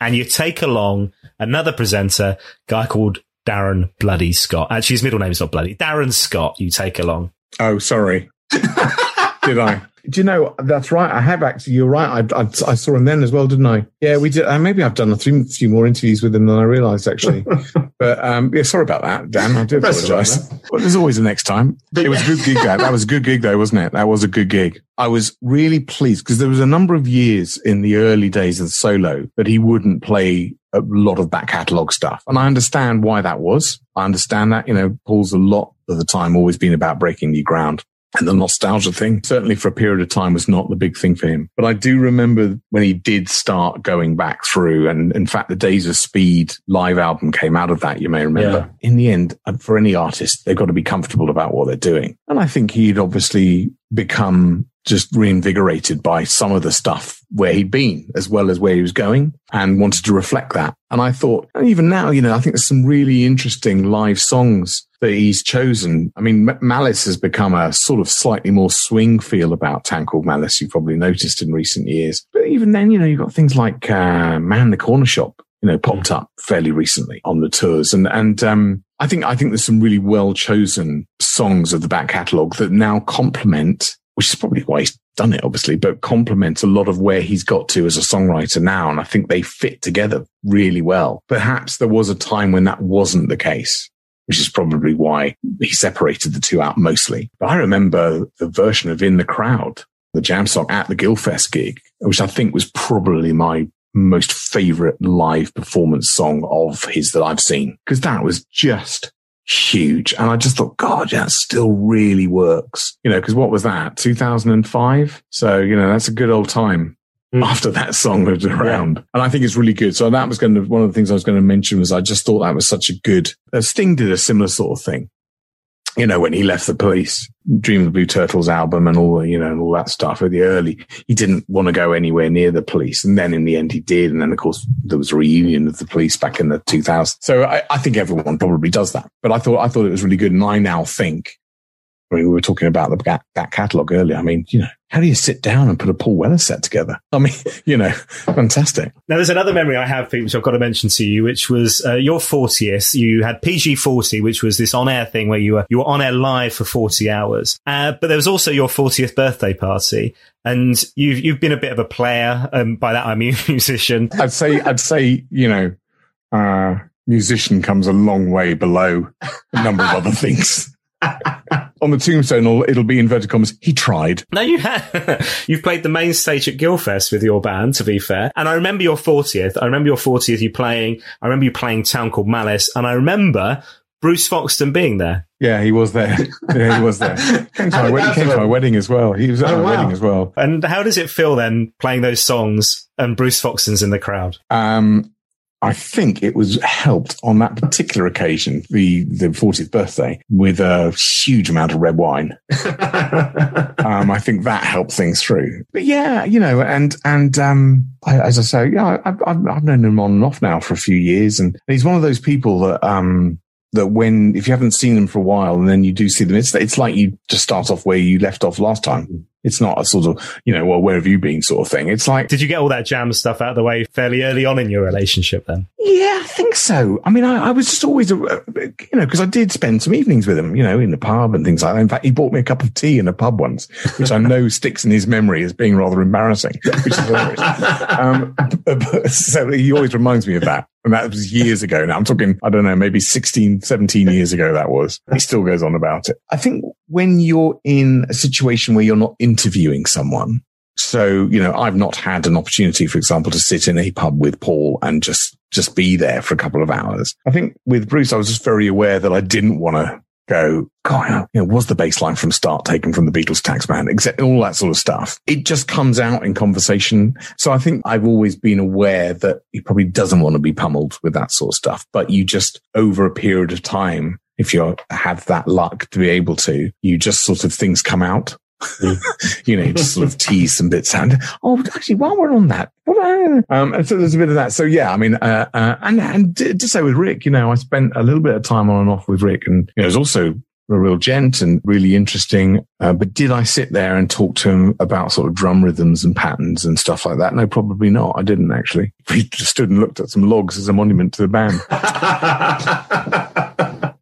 And 0.00 0.14
you 0.14 0.24
take 0.24 0.62
along 0.62 1.12
another 1.38 1.72
presenter, 1.72 2.36
guy 2.68 2.86
called 2.86 3.20
Darren 3.46 3.90
Bloody 3.98 4.32
Scott. 4.32 4.68
Actually, 4.70 4.94
his 4.94 5.02
middle 5.02 5.18
name 5.18 5.30
is 5.30 5.40
not 5.40 5.52
Bloody. 5.52 5.74
Darren 5.74 6.12
Scott, 6.12 6.56
you 6.58 6.70
take 6.70 6.98
along. 6.98 7.32
Oh, 7.58 7.78
sorry. 7.78 8.28
did 9.46 9.58
I? 9.58 9.82
Do 10.08 10.20
you 10.20 10.24
know 10.24 10.54
that's 10.58 10.92
right? 10.92 11.10
I 11.10 11.20
have 11.20 11.42
actually. 11.42 11.74
You're 11.74 11.88
right. 11.88 12.32
I, 12.32 12.40
I, 12.40 12.42
I 12.42 12.74
saw 12.74 12.94
him 12.94 13.04
then 13.04 13.22
as 13.22 13.32
well, 13.32 13.46
didn't 13.48 13.66
I? 13.66 13.86
Yeah, 14.00 14.18
we 14.18 14.30
did. 14.30 14.46
Uh, 14.46 14.58
maybe 14.58 14.82
I've 14.82 14.94
done 14.94 15.10
a 15.10 15.16
few, 15.16 15.44
few 15.44 15.68
more 15.68 15.86
interviews 15.86 16.22
with 16.22 16.34
him 16.34 16.46
than 16.46 16.58
I 16.58 16.62
realised 16.62 17.08
actually. 17.08 17.44
but 17.98 18.24
um, 18.24 18.54
yeah, 18.54 18.62
sorry 18.62 18.84
about 18.84 19.02
that, 19.02 19.30
Dan. 19.30 19.56
I 19.56 19.64
do 19.64 19.80
That's 19.80 20.08
all 20.08 20.16
right, 20.16 20.28
apologise. 20.28 20.70
well, 20.70 20.80
there's 20.80 20.96
always 20.96 21.18
a 21.18 21.22
next 21.22 21.44
time. 21.44 21.76
It 21.96 22.08
was 22.08 22.22
a 22.22 22.36
good 22.36 22.44
gig. 22.44 22.56
That 22.56 22.78
that 22.78 22.92
was 22.92 23.02
a 23.02 23.06
good 23.06 23.24
gig, 23.24 23.42
though, 23.42 23.58
wasn't 23.58 23.82
it? 23.82 23.92
That 23.92 24.06
was 24.06 24.22
a 24.22 24.28
good 24.28 24.48
gig. 24.48 24.80
I 24.96 25.08
was 25.08 25.36
really 25.42 25.80
pleased 25.80 26.24
because 26.24 26.38
there 26.38 26.48
was 26.48 26.60
a 26.60 26.66
number 26.66 26.94
of 26.94 27.08
years 27.08 27.58
in 27.58 27.82
the 27.82 27.96
early 27.96 28.28
days 28.28 28.60
of 28.60 28.66
the 28.66 28.70
solo 28.70 29.28
that 29.36 29.46
he 29.46 29.58
wouldn't 29.58 30.02
play 30.02 30.54
a 30.72 30.80
lot 30.80 31.18
of 31.18 31.30
back 31.30 31.48
catalogue 31.48 31.92
stuff, 31.92 32.22
and 32.28 32.38
I 32.38 32.46
understand 32.46 33.02
why 33.02 33.22
that 33.22 33.40
was. 33.40 33.80
I 33.96 34.04
understand 34.04 34.52
that. 34.52 34.68
You 34.68 34.74
know, 34.74 34.98
Paul's 35.04 35.32
a 35.32 35.38
lot 35.38 35.72
of 35.88 35.98
the 35.98 36.04
time 36.04 36.36
always 36.36 36.58
been 36.58 36.72
about 36.74 37.00
breaking 37.00 37.32
new 37.32 37.42
ground. 37.42 37.84
And 38.18 38.28
the 38.28 38.34
nostalgia 38.34 38.92
thing 38.92 39.22
certainly 39.24 39.54
for 39.54 39.68
a 39.68 39.72
period 39.72 40.00
of 40.00 40.08
time 40.08 40.34
was 40.34 40.48
not 40.48 40.68
the 40.68 40.76
big 40.76 40.96
thing 40.96 41.14
for 41.14 41.26
him. 41.28 41.50
But 41.56 41.64
I 41.64 41.72
do 41.72 41.98
remember 41.98 42.58
when 42.70 42.82
he 42.82 42.92
did 42.92 43.28
start 43.28 43.82
going 43.82 44.16
back 44.16 44.44
through 44.44 44.88
and 44.88 45.14
in 45.14 45.26
fact, 45.26 45.48
the 45.48 45.56
Days 45.56 45.86
of 45.86 45.96
Speed 45.96 46.54
live 46.68 46.98
album 46.98 47.32
came 47.32 47.56
out 47.56 47.70
of 47.70 47.80
that. 47.80 48.00
You 48.00 48.08
may 48.08 48.24
remember 48.24 48.70
yeah. 48.70 48.88
in 48.88 48.96
the 48.96 49.10
end, 49.10 49.38
uh, 49.46 49.56
for 49.58 49.76
any 49.78 49.94
artist, 49.94 50.44
they've 50.44 50.56
got 50.56 50.66
to 50.66 50.72
be 50.72 50.82
comfortable 50.82 51.30
about 51.30 51.54
what 51.54 51.66
they're 51.66 51.76
doing. 51.76 52.16
And 52.28 52.38
I 52.38 52.46
think 52.46 52.70
he'd 52.70 52.98
obviously 52.98 53.70
become 53.92 54.66
just 54.86 55.14
reinvigorated 55.14 56.02
by 56.02 56.24
some 56.24 56.52
of 56.52 56.62
the 56.62 56.72
stuff 56.72 57.20
where 57.30 57.52
he'd 57.52 57.70
been 57.70 58.08
as 58.14 58.28
well 58.28 58.50
as 58.50 58.60
where 58.60 58.74
he 58.74 58.80
was 58.80 58.92
going 58.92 59.34
and 59.52 59.80
wanted 59.80 60.04
to 60.04 60.12
reflect 60.12 60.54
that. 60.54 60.74
And 60.90 61.00
I 61.00 61.10
thought, 61.10 61.48
and 61.54 61.66
even 61.66 61.88
now, 61.88 62.10
you 62.10 62.22
know, 62.22 62.32
I 62.32 62.38
think 62.38 62.54
there's 62.54 62.64
some 62.64 62.86
really 62.86 63.24
interesting 63.24 63.90
live 63.90 64.20
songs 64.20 64.86
that 65.00 65.10
he's 65.10 65.42
chosen. 65.42 66.12
I 66.16 66.20
mean, 66.20 66.48
Malice 66.60 67.04
has 67.04 67.16
become 67.16 67.52
a 67.52 67.72
sort 67.72 68.00
of 68.00 68.08
slightly 68.08 68.52
more 68.52 68.70
swing 68.70 69.18
feel 69.18 69.52
about 69.52 69.84
Town 69.84 70.06
Malice. 70.14 70.60
You've 70.60 70.70
probably 70.70 70.96
noticed 70.96 71.42
in 71.42 71.52
recent 71.52 71.88
years. 71.88 72.24
But 72.32 72.46
even 72.46 72.72
then, 72.72 72.92
you 72.92 72.98
know, 72.98 73.04
you've 73.04 73.18
got 73.18 73.32
things 73.32 73.56
like, 73.56 73.90
uh, 73.90 74.38
Man 74.38 74.70
the 74.70 74.76
Corner 74.76 75.04
Shop, 75.04 75.34
you 75.62 75.68
know, 75.68 75.78
popped 75.78 76.12
up 76.12 76.30
fairly 76.40 76.70
recently 76.70 77.20
on 77.24 77.40
the 77.40 77.48
tours. 77.48 77.92
And, 77.92 78.06
and, 78.06 78.42
um, 78.44 78.84
I 78.98 79.06
think, 79.06 79.24
I 79.24 79.34
think 79.34 79.50
there's 79.50 79.64
some 79.64 79.80
really 79.80 79.98
well 79.98 80.32
chosen 80.32 81.06
songs 81.20 81.72
of 81.72 81.82
the 81.82 81.88
back 81.88 82.08
catalogue 82.08 82.54
that 82.56 82.70
now 82.70 83.00
complement 83.00 83.96
which 84.16 84.30
is 84.30 84.34
probably 84.34 84.62
why 84.62 84.80
he's 84.80 84.98
done 85.16 85.34
it, 85.34 85.44
obviously, 85.44 85.76
but 85.76 86.00
complements 86.00 86.62
a 86.62 86.66
lot 86.66 86.88
of 86.88 86.98
where 86.98 87.20
he's 87.20 87.44
got 87.44 87.68
to 87.68 87.84
as 87.84 87.98
a 87.98 88.00
songwriter 88.00 88.60
now. 88.60 88.90
And 88.90 88.98
I 88.98 89.04
think 89.04 89.28
they 89.28 89.42
fit 89.42 89.82
together 89.82 90.24
really 90.42 90.80
well. 90.80 91.22
Perhaps 91.28 91.76
there 91.76 91.88
was 91.88 92.08
a 92.08 92.14
time 92.14 92.50
when 92.50 92.64
that 92.64 92.80
wasn't 92.80 93.28
the 93.28 93.36
case, 93.36 93.90
which 94.24 94.40
is 94.40 94.48
probably 94.48 94.94
why 94.94 95.36
he 95.60 95.70
separated 95.70 96.32
the 96.32 96.40
two 96.40 96.62
out 96.62 96.78
mostly. 96.78 97.30
But 97.38 97.50
I 97.50 97.56
remember 97.56 98.26
the 98.38 98.48
version 98.48 98.90
of 98.90 99.02
In 99.02 99.18
the 99.18 99.24
Crowd, 99.24 99.82
the 100.14 100.22
jam 100.22 100.46
song 100.46 100.66
at 100.70 100.88
the 100.88 100.96
Guildfest 100.96 101.52
gig, 101.52 101.78
which 101.98 102.20
I 102.20 102.26
think 102.26 102.54
was 102.54 102.70
probably 102.70 103.34
my 103.34 103.68
most 103.92 104.32
favorite 104.32 104.96
live 105.02 105.52
performance 105.54 106.10
song 106.10 106.46
of 106.50 106.84
his 106.84 107.12
that 107.12 107.22
I've 107.22 107.40
seen 107.40 107.78
because 107.84 108.00
that 108.02 108.24
was 108.24 108.44
just 108.46 109.12
huge. 109.46 110.12
And 110.14 110.30
I 110.30 110.36
just 110.36 110.56
thought, 110.56 110.76
God, 110.76 111.10
that 111.10 111.30
still 111.30 111.72
really 111.72 112.26
works. 112.26 112.98
You 113.04 113.10
know, 113.10 113.20
because 113.20 113.34
what 113.34 113.50
was 113.50 113.62
that? 113.62 113.96
2005. 113.96 115.22
So, 115.30 115.58
you 115.58 115.76
know, 115.76 115.88
that's 115.88 116.08
a 116.08 116.12
good 116.12 116.30
old 116.30 116.48
time 116.48 116.96
mm. 117.34 117.44
after 117.44 117.70
that 117.70 117.94
song 117.94 118.24
was 118.24 118.44
around. 118.44 118.96
Yeah. 118.96 119.04
And 119.14 119.22
I 119.22 119.28
think 119.28 119.44
it's 119.44 119.56
really 119.56 119.74
good. 119.74 119.96
So 119.96 120.10
that 120.10 120.28
was 120.28 120.38
going 120.38 120.54
to, 120.54 120.62
one 120.62 120.82
of 120.82 120.88
the 120.88 120.94
things 120.94 121.10
I 121.10 121.14
was 121.14 121.24
going 121.24 121.36
to 121.36 121.42
mention 121.42 121.78
was 121.78 121.92
I 121.92 122.00
just 122.00 122.26
thought 122.26 122.40
that 122.40 122.54
was 122.54 122.66
such 122.66 122.90
a 122.90 122.98
good, 123.00 123.32
uh, 123.52 123.60
Sting 123.60 123.96
did 123.96 124.10
a 124.10 124.18
similar 124.18 124.48
sort 124.48 124.78
of 124.78 124.84
thing 124.84 125.10
you 125.96 126.06
know, 126.06 126.20
when 126.20 126.32
he 126.32 126.42
left 126.42 126.66
the 126.66 126.74
police, 126.74 127.30
Dream 127.60 127.80
of 127.80 127.86
the 127.86 127.90
Blue 127.90 128.06
Turtles 128.06 128.48
album 128.48 128.86
and 128.86 128.98
all, 128.98 129.24
you 129.24 129.38
know, 129.38 129.50
and 129.50 129.60
all 129.60 129.72
that 129.72 129.88
stuff 129.88 130.20
at 130.20 130.30
the 130.30 130.42
early, 130.42 130.84
he 131.06 131.14
didn't 131.14 131.48
want 131.48 131.66
to 131.66 131.72
go 131.72 131.92
anywhere 131.92 132.28
near 132.28 132.50
the 132.50 132.62
police. 132.62 133.04
And 133.04 133.16
then 133.16 133.32
in 133.32 133.44
the 133.44 133.56
end 133.56 133.72
he 133.72 133.80
did. 133.80 134.10
And 134.10 134.20
then 134.20 134.32
of 134.32 134.38
course 134.38 134.66
there 134.84 134.98
was 134.98 135.12
a 135.12 135.16
reunion 135.16 135.68
of 135.68 135.78
the 135.78 135.86
police 135.86 136.16
back 136.16 136.38
in 136.38 136.50
the 136.50 136.60
2000s. 136.60 137.16
So 137.20 137.44
I, 137.44 137.62
I 137.70 137.78
think 137.78 137.96
everyone 137.96 138.38
probably 138.38 138.70
does 138.70 138.92
that, 138.92 139.10
but 139.22 139.32
I 139.32 139.38
thought, 139.38 139.60
I 139.60 139.68
thought 139.68 139.86
it 139.86 139.90
was 139.90 140.04
really 140.04 140.16
good. 140.16 140.32
And 140.32 140.44
I 140.44 140.58
now 140.58 140.84
think 140.84 141.32
I 142.10 142.16
mean, 142.16 142.26
we 142.26 142.32
were 142.32 142.40
talking 142.40 142.68
about 142.68 142.90
the 142.90 143.20
that 143.34 143.50
catalog 143.50 143.90
earlier. 143.90 144.16
I 144.16 144.22
mean, 144.22 144.44
you 144.48 144.60
know, 144.60 144.68
how 144.88 145.00
do 145.00 145.06
you 145.06 145.14
sit 145.14 145.42
down 145.42 145.68
and 145.68 145.78
put 145.78 145.88
a 145.88 145.94
Paul 145.94 146.16
Weller 146.16 146.38
set 146.38 146.62
together? 146.62 147.00
I 147.12 147.18
mean, 147.18 147.32
you 147.64 147.76
know, 147.76 147.90
fantastic. 147.90 148.92
Now, 149.08 149.16
there's 149.16 149.30
another 149.30 149.52
memory 149.52 149.76
I 149.76 149.86
have, 149.86 150.10
Pete, 150.10 150.22
which 150.22 150.34
I've 150.34 150.42
got 150.42 150.52
to 150.52 150.58
mention 150.58 150.88
to 150.90 151.04
you, 151.04 151.24
which 151.24 151.50
was 151.50 151.84
uh, 151.84 151.94
your 151.94 152.20
40th. 152.20 152.94
You 152.94 153.24
had 153.24 153.42
PG 153.42 153.76
40, 153.76 154.20
which 154.20 154.42
was 154.42 154.58
this 154.58 154.74
on 154.74 154.88
air 154.88 155.06
thing 155.06 155.28
where 155.28 155.38
you 155.38 155.54
were 155.54 155.66
you 155.68 155.78
were 155.78 155.86
on 155.86 156.00
air 156.00 156.12
live 156.12 156.54
for 156.54 156.64
40 156.64 157.10
hours. 157.10 157.58
Uh, 157.66 157.92
but 158.00 158.06
there 158.06 158.16
was 158.16 158.28
also 158.28 158.50
your 158.50 158.68
40th 158.68 159.14
birthday 159.14 159.54
party, 159.54 160.14
and 160.44 160.82
you've 160.94 161.18
you've 161.18 161.40
been 161.40 161.52
a 161.52 161.56
bit 161.56 161.72
of 161.72 161.78
a 161.78 161.84
player. 161.84 162.48
Um, 162.52 162.76
by 162.76 162.92
that 162.92 163.06
I 163.06 163.14
mean 163.14 163.34
musician. 163.48 164.08
I'd 164.20 164.32
say 164.32 164.60
I'd 164.60 164.80
say 164.80 165.24
you 165.30 165.48
know. 165.48 165.74
Uh, 166.32 166.78
musician 167.06 167.62
comes 167.62 167.86
a 167.86 167.92
long 167.92 168.30
way 168.30 168.52
below 168.52 169.08
a 169.52 169.62
number 169.62 169.84
of 169.84 169.90
other 169.90 170.10
things. 170.10 170.75
on 171.82 171.90
the 171.90 171.98
tombstone, 171.98 172.64
it'll 172.68 172.84
be 172.84 172.98
inverted 172.98 173.30
commas. 173.30 173.56
He 173.60 173.72
tried. 173.72 174.22
No, 174.32 174.40
you 174.40 174.58
have. 174.58 175.44
You've 175.48 175.62
played 175.62 175.82
the 175.82 175.88
main 175.88 176.14
stage 176.14 176.48
at 176.48 176.56
Guildfest 176.56 177.12
with 177.12 177.22
your 177.22 177.40
band, 177.40 177.74
to 177.74 177.84
be 177.84 177.98
fair. 177.98 178.30
And 178.36 178.48
I 178.48 178.54
remember 178.54 178.82
your 178.82 178.96
40th. 178.96 179.60
I 179.60 179.66
remember 179.66 179.88
your 179.88 179.96
40th. 179.96 180.40
You 180.40 180.50
playing. 180.50 181.00
I 181.20 181.26
remember 181.26 181.44
you 181.44 181.52
playing 181.52 181.84
Town 181.84 182.10
Called 182.10 182.28
Malice, 182.28 182.74
and 182.74 182.86
I 182.86 182.92
remember 182.92 183.62
Bruce 184.00 184.28
Foxton 184.28 184.72
being 184.72 184.98
there. 184.98 185.26
Yeah, 185.40 185.62
he 185.62 185.72
was 185.72 185.92
there. 185.92 186.16
Yeah, 186.54 186.78
he 186.78 186.82
was 186.82 186.98
there. 186.98 187.16
came 187.54 187.70
to 187.70 187.76
my 187.82 187.90
wedding, 187.90 188.14
came 188.14 188.28
to 188.28 188.36
my 188.36 188.44
wedding 188.44 188.76
as 188.76 188.88
well. 188.88 189.12
He 189.12 189.30
was 189.30 189.42
at 189.42 189.50
oh, 189.50 189.56
my 189.58 189.62
wow. 189.62 189.70
wedding 189.70 189.92
as 189.92 190.00
well. 190.00 190.32
And 190.36 190.64
how 190.64 190.82
does 190.82 190.96
it 190.96 191.10
feel 191.10 191.36
then 191.36 191.72
playing 191.78 192.02
those 192.02 192.22
songs 192.22 192.88
and 192.96 193.16
Bruce 193.16 193.40
Foxton's 193.40 193.82
in 193.82 193.90
the 193.90 193.98
crowd? 193.98 194.38
Um, 194.48 195.12
I 195.66 195.72
think 195.72 196.22
it 196.22 196.36
was 196.36 196.62
helped 196.62 197.16
on 197.22 197.40
that 197.40 197.56
particular 197.56 198.06
occasion, 198.06 198.62
the, 198.70 199.02
the 199.04 199.28
40th 199.28 199.70
birthday, 199.70 200.20
with 200.30 200.60
a 200.60 200.92
huge 200.92 201.50
amount 201.50 201.72
of 201.72 201.80
red 201.80 201.96
wine. 201.96 202.38
um, 202.64 204.10
I 204.10 204.18
think 204.20 204.44
that 204.44 204.62
helped 204.62 204.92
things 204.92 205.20
through. 205.22 205.64
But 205.72 205.84
yeah, 205.84 206.24
you 206.24 206.38
know, 206.38 206.60
and, 206.60 206.94
and, 207.04 207.36
um, 207.38 207.90
I, 208.04 208.20
as 208.20 208.38
I 208.38 208.42
say, 208.42 208.70
yeah, 208.70 208.98
I've, 209.04 209.20
I've, 209.26 209.46
I've 209.46 209.64
known 209.64 209.84
him 209.84 209.98
on 209.98 210.12
and 210.12 210.24
off 210.24 210.40
now 210.40 210.60
for 210.60 210.74
a 210.74 210.78
few 210.78 210.96
years. 210.96 211.40
And 211.40 211.58
he's 211.66 211.84
one 211.84 211.96
of 211.96 212.02
those 212.02 212.20
people 212.20 212.60
that, 212.60 212.84
um, 212.86 213.40
that 213.72 213.88
when, 213.88 214.36
if 214.36 214.46
you 214.46 214.52
haven't 214.52 214.70
seen 214.70 214.94
them 214.94 215.08
for 215.08 215.18
a 215.18 215.22
while 215.22 215.56
and 215.56 215.68
then 215.68 215.82
you 215.82 215.92
do 215.92 216.08
see 216.08 216.22
them, 216.22 216.36
it's, 216.36 216.54
it's 216.54 216.78
like 216.78 216.94
you 216.94 217.18
just 217.28 217.42
start 217.42 217.70
off 217.70 217.84
where 217.84 217.98
you 217.98 218.20
left 218.20 218.44
off 218.44 218.60
last 218.60 218.84
time. 218.84 219.26
It's 219.46 219.60
not 219.60 219.80
a 219.80 219.84
sort 219.84 220.06
of, 220.06 220.40
you 220.44 220.52
know, 220.52 220.66
well, 220.66 220.80
where 220.80 220.96
have 220.96 221.06
you 221.06 221.18
been 221.18 221.40
sort 221.40 221.66
of 221.66 221.70
thing. 221.70 221.88
It's 221.88 222.06
like. 222.06 222.28
Did 222.28 222.40
you 222.40 222.48
get 222.48 222.58
all 222.58 222.68
that 222.68 222.84
jam 222.84 223.12
stuff 223.12 223.40
out 223.40 223.50
of 223.50 223.56
the 223.56 223.62
way 223.62 223.84
fairly 223.84 224.22
early 224.22 224.44
on 224.44 224.58
in 224.58 224.68
your 224.68 224.82
relationship 224.82 225.46
then? 225.46 225.66
Yeah, 225.78 226.20
I 226.22 226.26
think 226.26 226.54
so. 226.54 227.00
I 227.04 227.10
mean, 227.10 227.24
I, 227.24 227.48
I 227.48 227.50
was 227.52 227.66
just 227.66 227.84
always, 227.84 228.10
uh, 228.10 228.16
you 228.16 228.74
know, 228.92 229.04
because 229.04 229.20
I 229.20 229.26
did 229.26 229.52
spend 229.52 229.82
some 229.82 229.94
evenings 229.94 230.26
with 230.26 230.36
him, 230.36 230.56
you 230.56 230.62
know, 230.62 230.78
in 230.80 230.90
the 230.90 230.98
pub 230.98 231.34
and 231.34 231.44
things 231.44 231.62
like 231.62 231.74
that. 231.74 231.80
In 231.80 231.88
fact, 231.88 232.04
he 232.04 232.10
bought 232.10 232.32
me 232.32 232.40
a 232.40 232.42
cup 232.42 232.62
of 232.62 232.74
tea 232.74 232.98
in 232.98 233.08
a 233.08 233.12
pub 233.12 233.40
once, 233.40 233.68
which 233.98 234.10
I 234.10 234.18
know 234.18 234.48
sticks 234.56 234.84
in 234.84 234.90
his 234.90 235.06
memory 235.06 235.44
as 235.44 235.52
being 235.52 235.76
rather 235.76 236.02
embarrassing, 236.02 236.58
which 236.64 236.86
is 236.88 236.98
hilarious. 236.98 237.40
Um, 237.96 238.34
but, 238.64 239.10
so 239.10 239.50
he 239.50 239.72
always 239.72 239.94
reminds 239.94 240.26
me 240.26 240.34
of 240.34 240.42
that. 240.42 240.68
And 240.86 240.94
that 240.94 241.10
was 241.10 241.32
years 241.32 241.64
ago 241.64 241.84
now. 241.84 241.96
I'm 241.96 242.04
talking, 242.04 242.38
I 242.44 242.48
don't 242.48 242.62
know, 242.62 242.76
maybe 242.76 243.00
16, 243.00 243.62
17 243.62 244.06
years 244.06 244.32
ago 244.32 244.52
that 244.52 244.70
was. 244.70 245.00
He 245.12 245.18
still 245.18 245.42
goes 245.42 245.60
on 245.60 245.74
about 245.74 246.08
it. 246.08 246.16
I 246.30 246.36
think 246.36 246.64
when 246.86 247.18
you're 247.18 247.58
in 247.64 248.06
a 248.08 248.14
situation 248.14 248.76
where 248.76 248.84
you're 248.84 248.94
not 248.94 249.16
interviewing 249.18 249.86
someone, 249.86 250.42
so, 250.76 251.26
you 251.26 251.42
know, 251.42 251.52
I've 251.54 251.74
not 251.74 251.96
had 251.96 252.24
an 252.28 252.36
opportunity, 252.36 252.86
for 252.86 252.98
example, 252.98 253.32
to 253.32 253.40
sit 253.40 253.66
in 253.66 253.78
a 253.78 253.90
pub 253.90 254.20
with 254.20 254.38
Paul 254.38 254.78
and 254.80 255.02
just, 255.02 255.36
just 255.50 255.74
be 255.74 255.96
there 255.96 256.22
for 256.22 256.34
a 256.34 256.36
couple 256.36 256.62
of 256.62 256.70
hours. 256.70 257.16
I 257.26 257.32
think 257.32 257.56
with 257.66 257.88
Bruce, 257.88 258.12
I 258.12 258.16
was 258.16 258.28
just 258.28 258.44
very 258.44 258.68
aware 258.68 259.00
that 259.00 259.12
I 259.12 259.20
didn't 259.20 259.58
want 259.58 259.74
to 259.74 260.00
go, 260.28 260.68
God, 260.84 261.28
you 261.32 261.40
know, 261.40 261.44
was 261.44 261.66
the 261.66 261.74
bass 261.74 262.00
line 262.00 262.16
from 262.16 262.32
start 262.32 262.64
taken 262.64 262.92
from 262.92 263.06
the 263.06 263.12
Beatles 263.12 263.40
Taxman, 263.40 263.90
except 263.90 264.20
all 264.20 264.40
that 264.42 264.56
sort 264.56 264.70
of 264.70 264.76
stuff. 264.76 265.18
It 265.26 265.44
just 265.44 265.68
comes 265.68 265.98
out 265.98 266.24
in 266.24 266.34
conversation. 266.34 267.14
So 267.38 267.52
I 267.52 267.58
think 267.58 267.82
I've 267.84 268.06
always 268.06 268.36
been 268.36 268.58
aware 268.58 269.14
that 269.14 269.40
he 269.52 269.60
probably 269.60 269.84
doesn't 269.84 270.20
want 270.20 270.34
to 270.34 270.40
be 270.40 270.52
pummeled 270.52 270.98
with 271.02 271.14
that 271.14 271.32
sort 271.32 271.54
of 271.54 271.56
stuff, 271.56 271.86
but 271.92 272.10
you 272.10 272.24
just 272.24 272.60
over 272.74 273.04
a 273.04 273.10
period 273.10 273.52
of 273.52 273.62
time, 273.62 274.18
if 274.38 274.52
you 274.52 274.76
have 274.90 275.24
that 275.26 275.48
luck 275.48 275.88
to 275.90 275.98
be 275.98 276.10
able 276.10 276.36
to, 276.36 276.70
you 276.82 276.98
just 276.98 277.24
sort 277.24 277.44
of 277.44 277.52
things 277.54 277.82
come 277.82 278.02
out. 278.02 278.36
you 279.44 279.56
know, 279.56 279.72
just 279.72 279.94
sort 279.94 280.06
of 280.06 280.16
tease 280.18 280.54
some 280.54 280.68
bits 280.68 280.94
and 280.94 281.16
oh, 281.42 281.62
actually, 281.74 281.94
while 281.94 282.16
we're 282.16 282.32
on 282.32 282.48
that, 282.48 282.72
um, 283.50 283.74
and 283.74 283.86
so 283.86 283.96
there's 283.96 284.14
a 284.14 284.18
bit 284.18 284.28
of 284.28 284.34
that. 284.34 284.52
So 284.52 284.62
yeah, 284.62 284.92
I 284.92 284.96
mean, 284.96 285.14
uh, 285.16 285.48
uh, 285.52 285.76
and 285.82 286.00
and 286.00 286.36
to 286.36 286.68
say 286.68 286.82
with 286.82 286.94
Rick, 286.94 287.24
you 287.24 287.30
know, 287.30 287.50
I 287.50 287.54
spent 287.56 287.92
a 287.96 288.02
little 288.02 288.20
bit 288.20 288.34
of 288.34 288.42
time 288.42 288.70
on 288.70 288.82
and 288.82 288.90
off 288.90 289.08
with 289.08 289.22
Rick, 289.22 289.46
and 289.46 289.70
you 289.76 289.82
know, 289.82 289.86
was 289.86 289.96
also 289.96 290.34
a 290.68 290.78
real 290.78 290.96
gent 290.96 291.42
and 291.42 291.60
really 291.64 291.94
interesting. 291.94 292.66
Uh, 292.80 292.92
but 292.92 293.14
did 293.14 293.30
I 293.30 293.44
sit 293.44 293.72
there 293.72 293.96
and 293.96 294.10
talk 294.10 294.34
to 294.36 294.50
him 294.50 294.74
about 294.80 295.12
sort 295.12 295.28
of 295.28 295.34
drum 295.34 295.64
rhythms 295.64 296.04
and 296.04 296.14
patterns 296.16 296.64
and 296.64 296.78
stuff 296.78 297.06
like 297.06 297.18
that? 297.18 297.34
No, 297.34 297.46
probably 297.46 297.90
not. 297.90 298.16
I 298.18 298.22
didn't 298.22 298.52
actually. 298.52 298.92
We 299.10 299.22
just 299.22 299.52
stood 299.52 299.70
and 299.70 299.78
looked 299.78 300.00
at 300.00 300.10
some 300.10 300.28
logs 300.28 300.58
as 300.58 300.68
a 300.68 300.72
monument 300.72 301.14
to 301.14 301.22
the 301.22 301.28
band. 301.28 301.60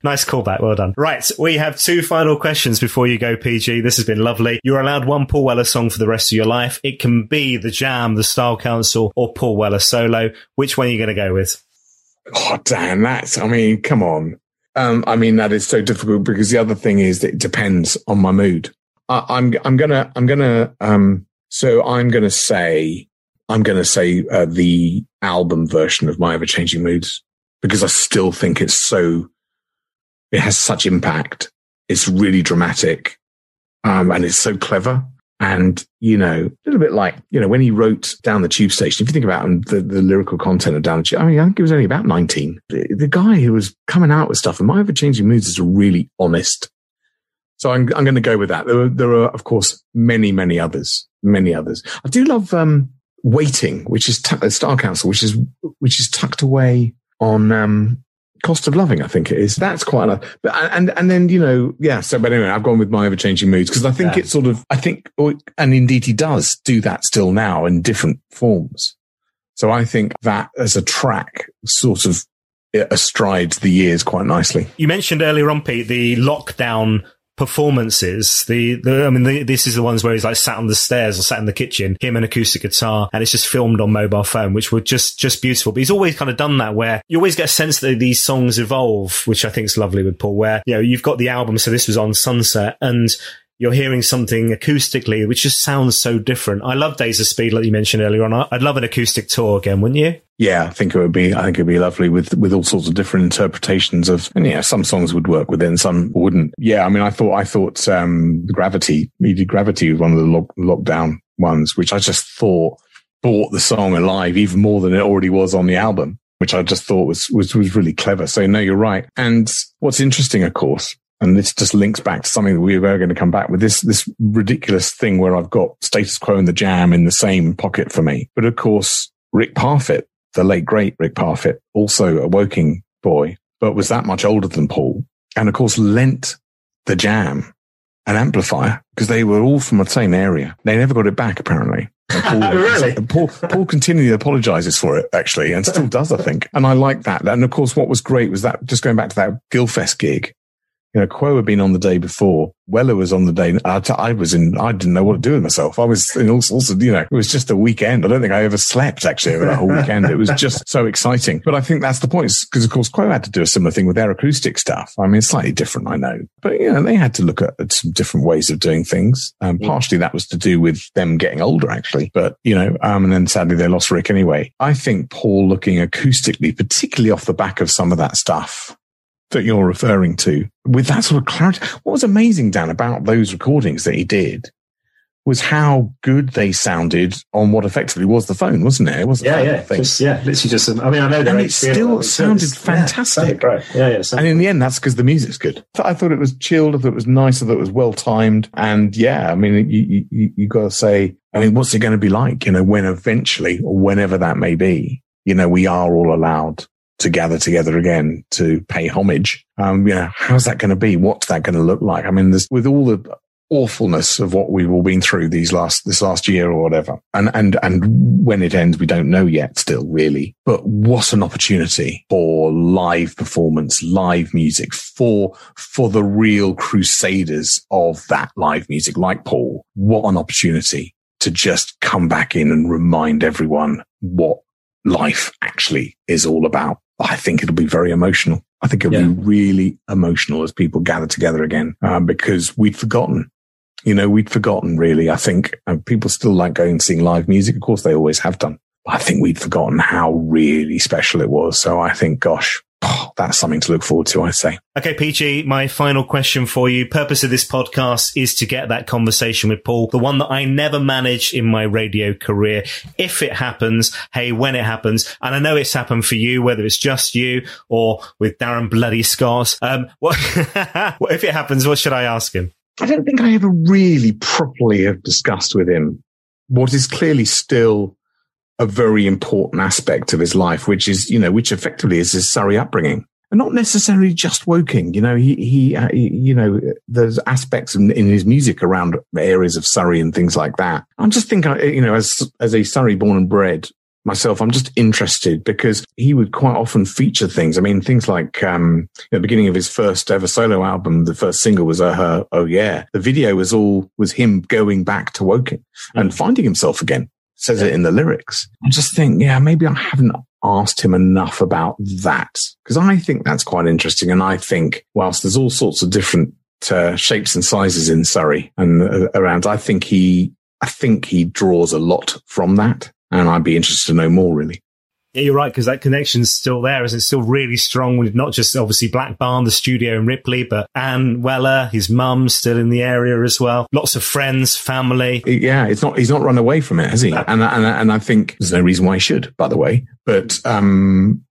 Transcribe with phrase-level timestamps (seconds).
[0.05, 0.61] Nice callback.
[0.61, 0.93] Well done.
[0.99, 1.29] Right.
[1.39, 3.81] We have two final questions before you go, PG.
[3.81, 4.61] This has been lovely.
[4.63, 6.79] You're allowed one Paul Weller song for the rest of your life.
[6.85, 10.29] It can be The Jam, The Style Council, or Paul Weller solo.
[10.57, 11.65] Which one are you going to go with?
[12.35, 13.01] Oh, damn.
[13.01, 14.39] That's, I mean, come on.
[14.77, 17.97] Um, I mean, that is so difficult because the other thing is that it depends
[18.07, 18.75] on my mood.
[19.09, 23.09] I, I'm, I'm gonna, I'm gonna, um, so I'm gonna say,
[23.49, 27.23] I'm gonna say, uh, the album version of My Ever Changing Moods
[27.63, 29.31] because I still think it's so
[30.35, 31.53] it has such impact.
[31.89, 33.19] It's really dramatic.
[33.85, 35.05] Um, and it's so clever.
[35.39, 38.73] And, you know, a little bit like, you know, when he wrote Down the Tube
[38.73, 41.39] Station, if you think about the, the lyrical content of Down the Tube, I mean,
[41.39, 42.61] I think he was only about 19.
[42.69, 45.61] The, the guy who was coming out with stuff and My Ever Changing Moods is
[45.61, 46.69] really honest.
[47.59, 48.67] So I'm, I'm going to go with that.
[48.67, 51.83] There are, there are, of course, many, many others, many others.
[52.05, 52.91] I do love, um,
[53.23, 55.39] Waiting, which is t- Style Council, which is,
[55.79, 58.04] which is tucked away on, um,
[58.45, 59.57] Cost of Loving, I think it is.
[59.57, 62.01] That's quite a, but, and, and then, you know, yeah.
[62.01, 64.21] So, but anyway, I've gone with my ever changing moods because I think yeah.
[64.21, 67.83] it's sort of, I think, oh, and indeed he does do that still now in
[67.83, 68.97] different forms.
[69.57, 72.25] So I think that as a track sort of
[72.91, 74.69] astride the years quite nicely.
[74.77, 77.05] You mentioned earlier on, Pete, the lockdown
[77.37, 78.45] performances.
[78.47, 80.75] The, the I mean, the, this is the ones where he's like sat on the
[80.75, 83.93] stairs or sat in the kitchen, him and acoustic guitar, and it's just filmed on
[83.93, 85.73] mobile phone, which were just just beautiful.
[85.73, 88.23] But he's always kind of done that where you always get a sense that these
[88.23, 90.37] songs evolve, which I think is lovely with Paul.
[90.37, 93.09] Where you know you've got the album, so this was on Sunset, and
[93.59, 96.63] you're hearing something acoustically, which just sounds so different.
[96.65, 98.49] I love Days of Speed, like you mentioned earlier on.
[98.51, 100.21] I'd love an acoustic tour again, wouldn't you?
[100.39, 101.33] Yeah, I think it would be.
[101.33, 104.33] I think it'd be lovely with with all sorts of different interpretations of.
[104.35, 106.55] And yeah, some songs would work within, some wouldn't.
[106.59, 110.25] Yeah, I mean, I thought I thought um Gravity, did Gravity was one of the
[110.25, 112.79] lock, lockdown ones, which I just thought
[113.23, 116.63] brought the song alive even more than it already was on the album which I
[116.63, 118.27] just thought was, was, was really clever.
[118.27, 119.07] So no, you're right.
[119.17, 122.99] And what's interesting, of course, and this just links back to something that we were
[122.99, 126.47] going to come back with this, this ridiculous thing where I've got status quo and
[126.47, 128.31] the jam in the same pocket for me.
[128.37, 133.75] But of course, Rick Parfitt, the late great Rick Parfitt, also a Woking boy, but
[133.75, 135.05] was that much older than Paul.
[135.37, 136.37] And of course, lent
[136.87, 137.53] the jam
[138.07, 140.57] an amplifier because they were all from the same area.
[140.65, 141.89] They never got it back, apparently.
[142.11, 142.95] Paul, really?
[143.07, 146.49] Paul, Paul continually apologizes for it, actually, and still does, I think.
[146.53, 147.27] And I like that.
[147.27, 150.35] And of course, what was great was that just going back to that Guildfest gig,
[150.95, 152.53] you know, Quo had been on the day before.
[152.67, 153.59] Weller was on the day.
[153.65, 155.79] I, I was in, I didn't know what to do with myself.
[155.79, 158.05] I was in all sorts of, you know, it was just a weekend.
[158.05, 160.07] I don't think I ever slept actually over that whole weekend.
[160.07, 161.43] It was just so exciting.
[161.45, 163.73] But I think that's the point because of course Quo had to do a similar
[163.73, 164.95] thing with their acoustic stuff.
[164.99, 167.73] I mean, slightly different, I know, but you know, they had to look at, at
[167.73, 169.35] some different ways of doing things.
[169.41, 173.05] Um, partially that was to do with them getting older actually, but you know, um,
[173.05, 174.53] and then sadly they lost Rick anyway.
[174.61, 178.77] I think Paul looking acoustically, particularly off the back of some of that stuff,
[179.31, 181.65] that you're referring to with that sort of clarity.
[181.83, 184.51] What was amazing, Dan, about those recordings that he did
[185.27, 189.01] was how good they sounded on what effectively was the phone, wasn't it?
[189.01, 190.69] It was yeah, yeah, just, yeah, literally just.
[190.69, 193.43] I mean, I know and it still sounded fantastic.
[193.43, 194.03] Yeah, yeah, yeah.
[194.19, 195.65] And in the end, that's because the music's good.
[195.83, 196.75] I thought it was chilled.
[196.75, 197.43] I thought it was nice.
[197.43, 198.51] I thought it was well timed.
[198.55, 201.93] And yeah, I mean, you you, you got to say, I mean, what's it going
[201.93, 202.45] to be like?
[202.45, 206.67] You know, when eventually or whenever that may be, you know, we are all allowed
[207.05, 209.47] to gather together again to pay homage.
[209.59, 210.97] Um, you know, how's that going to be?
[210.97, 212.07] What's that going to look like?
[212.07, 213.17] I mean, with all the
[213.51, 216.99] awfulness of what we've all been through these last, this last year or whatever.
[217.13, 221.23] And, and, and when it ends, we don't know yet still really, but what an
[221.23, 228.97] opportunity for live performance, live music for, for the real crusaders of that live music
[228.97, 229.65] like Paul.
[229.75, 234.39] What an opportunity to just come back in and remind everyone what
[234.85, 236.79] life actually is all about.
[236.99, 238.45] I think it'll be very emotional.
[238.63, 239.09] I think it'll yeah.
[239.09, 243.31] be really emotional as people gather together again uh, because we'd forgotten.
[243.85, 245.11] You know, we'd forgotten really.
[245.11, 245.55] I think
[245.85, 247.57] people still like going and seeing live music.
[247.57, 248.59] Of course, they always have done.
[248.87, 251.59] I think we'd forgotten how really special it was.
[251.59, 254.59] So I think, gosh, oh, that's something to look forward to, I'd say.
[254.77, 256.87] Okay, PG, my final question for you.
[256.87, 260.45] Purpose of this podcast is to get that conversation with Paul, the one that I
[260.45, 262.65] never managed in my radio career.
[262.99, 266.65] If it happens, hey, when it happens, and I know it's happened for you, whether
[266.65, 269.57] it's just you or with Darren Bloody Scott.
[269.63, 272.53] Um, what, if it happens, what should I ask him?
[272.81, 276.03] I don't think I ever really properly have discussed with him
[276.49, 277.97] what is clearly still
[278.59, 282.31] a very important aspect of his life, which is, you know, which effectively is his
[282.31, 283.05] Surrey upbringing.
[283.31, 287.75] And not necessarily just Woking, you know, he, he, uh, he you know, there's aspects
[287.75, 290.85] in, in, his music around areas of Surrey and things like that.
[290.99, 293.69] I'm just thinking, you know, as, as a Surrey born and bred
[294.05, 297.59] myself, I'm just interested because he would quite often feature things.
[297.59, 301.41] I mean, things like, um, the beginning of his first ever solo album, the first
[301.41, 302.85] single was uh, her, Oh Yeah.
[302.93, 306.01] The video was all, was him going back to Woking mm.
[306.01, 307.11] and finding himself again
[307.45, 308.49] says it in the lyrics.
[308.65, 313.25] I just think, yeah, maybe I haven't asked him enough about that because I think
[313.25, 314.11] that's quite interesting.
[314.11, 316.35] And I think whilst there's all sorts of different
[316.71, 320.33] uh, shapes and sizes in Surrey and uh, around, I think he,
[320.63, 322.91] I think he draws a lot from that.
[323.11, 324.64] And I'd be interested to know more really.
[325.15, 327.01] Yeah, you're right, because that connection's still there, is it?
[327.03, 331.23] Still really strong with not just obviously Black Barn, the studio in Ripley, but Anne
[331.23, 333.69] Weller, his mum, still in the area as well.
[333.73, 335.23] Lots of friends, family.
[335.25, 337.13] Yeah, it's not, he's not run away from it, has he?
[337.13, 339.87] And, and, and I think there's no reason why he should, by the way.
[340.05, 341.25] But, um,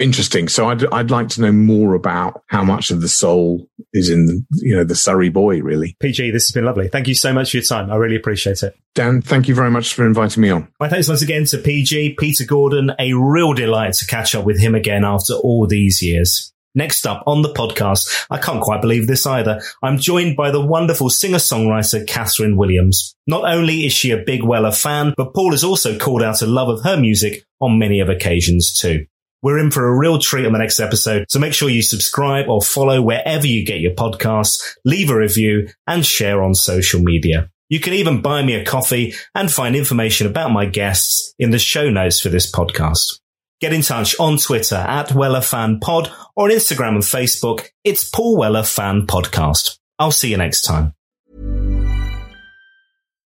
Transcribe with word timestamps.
Interesting. 0.00 0.48
So 0.48 0.68
I'd 0.68 0.84
I'd 0.86 1.10
like 1.10 1.28
to 1.30 1.40
know 1.40 1.52
more 1.52 1.94
about 1.94 2.42
how 2.48 2.64
much 2.64 2.90
of 2.90 3.00
the 3.00 3.08
soul 3.08 3.68
is 3.92 4.10
in 4.10 4.44
you 4.54 4.76
know 4.76 4.82
the 4.82 4.96
Surrey 4.96 5.28
boy. 5.28 5.60
Really, 5.62 5.96
PG, 6.00 6.32
this 6.32 6.46
has 6.46 6.52
been 6.52 6.64
lovely. 6.64 6.88
Thank 6.88 7.06
you 7.06 7.14
so 7.14 7.32
much 7.32 7.52
for 7.52 7.58
your 7.58 7.64
time. 7.64 7.92
I 7.92 7.96
really 7.96 8.16
appreciate 8.16 8.62
it. 8.64 8.76
Dan, 8.96 9.22
thank 9.22 9.46
you 9.46 9.54
very 9.54 9.70
much 9.70 9.94
for 9.94 10.04
inviting 10.04 10.40
me 10.40 10.50
on. 10.50 10.68
My 10.80 10.88
thanks 10.88 11.08
once 11.08 11.22
again 11.22 11.44
to 11.46 11.58
PG 11.58 12.16
Peter 12.18 12.44
Gordon. 12.44 12.90
A 12.98 13.12
real 13.14 13.52
delight 13.52 13.94
to 13.94 14.06
catch 14.06 14.34
up 14.34 14.44
with 14.44 14.58
him 14.58 14.74
again 14.74 15.04
after 15.04 15.34
all 15.34 15.66
these 15.68 16.02
years. 16.02 16.52
Next 16.76 17.06
up 17.06 17.22
on 17.28 17.42
the 17.42 17.54
podcast, 17.54 18.26
I 18.30 18.38
can't 18.38 18.60
quite 18.60 18.80
believe 18.80 19.06
this 19.06 19.26
either. 19.26 19.62
I'm 19.80 19.98
joined 19.98 20.36
by 20.36 20.50
the 20.50 20.64
wonderful 20.64 21.08
singer-songwriter 21.08 22.04
Kathryn 22.04 22.56
Williams. 22.56 23.14
Not 23.28 23.44
only 23.44 23.86
is 23.86 23.92
she 23.92 24.10
a 24.10 24.24
big 24.24 24.42
Weller 24.42 24.72
fan, 24.72 25.14
but 25.16 25.34
Paul 25.34 25.52
has 25.52 25.62
also 25.62 25.96
called 25.96 26.24
out 26.24 26.42
a 26.42 26.46
love 26.46 26.68
of 26.68 26.82
her 26.82 26.96
music 26.96 27.44
on 27.60 27.78
many 27.78 28.00
of 28.00 28.08
occasions 28.08 28.76
too. 28.76 29.06
We're 29.44 29.58
in 29.58 29.70
for 29.70 29.86
a 29.86 29.94
real 29.94 30.18
treat 30.18 30.46
on 30.46 30.54
the 30.54 30.58
next 30.58 30.80
episode, 30.80 31.26
so 31.28 31.38
make 31.38 31.52
sure 31.52 31.68
you 31.68 31.82
subscribe 31.82 32.48
or 32.48 32.62
follow 32.62 33.02
wherever 33.02 33.46
you 33.46 33.62
get 33.62 33.78
your 33.78 33.92
podcasts, 33.92 34.74
leave 34.86 35.10
a 35.10 35.18
review, 35.18 35.68
and 35.86 36.04
share 36.04 36.42
on 36.42 36.54
social 36.54 37.02
media. 37.02 37.50
You 37.68 37.78
can 37.78 37.92
even 37.92 38.22
buy 38.22 38.42
me 38.42 38.54
a 38.54 38.64
coffee 38.64 39.12
and 39.34 39.52
find 39.52 39.76
information 39.76 40.26
about 40.26 40.50
my 40.50 40.64
guests 40.64 41.34
in 41.38 41.50
the 41.50 41.58
show 41.58 41.90
notes 41.90 42.20
for 42.20 42.30
this 42.30 42.50
podcast. 42.50 43.20
Get 43.60 43.74
in 43.74 43.82
touch 43.82 44.18
on 44.18 44.38
Twitter 44.38 44.76
at 44.76 45.12
Weller 45.12 45.42
Fan 45.42 45.78
Pod 45.78 46.10
or 46.34 46.46
on 46.46 46.50
Instagram 46.50 46.94
and 46.94 47.02
Facebook. 47.02 47.68
It's 47.84 48.08
Paul 48.08 48.38
Weller 48.38 48.62
Fan 48.62 49.06
Podcast. 49.06 49.78
I'll 49.98 50.10
see 50.10 50.30
you 50.30 50.38
next 50.38 50.62
time. 50.62 50.94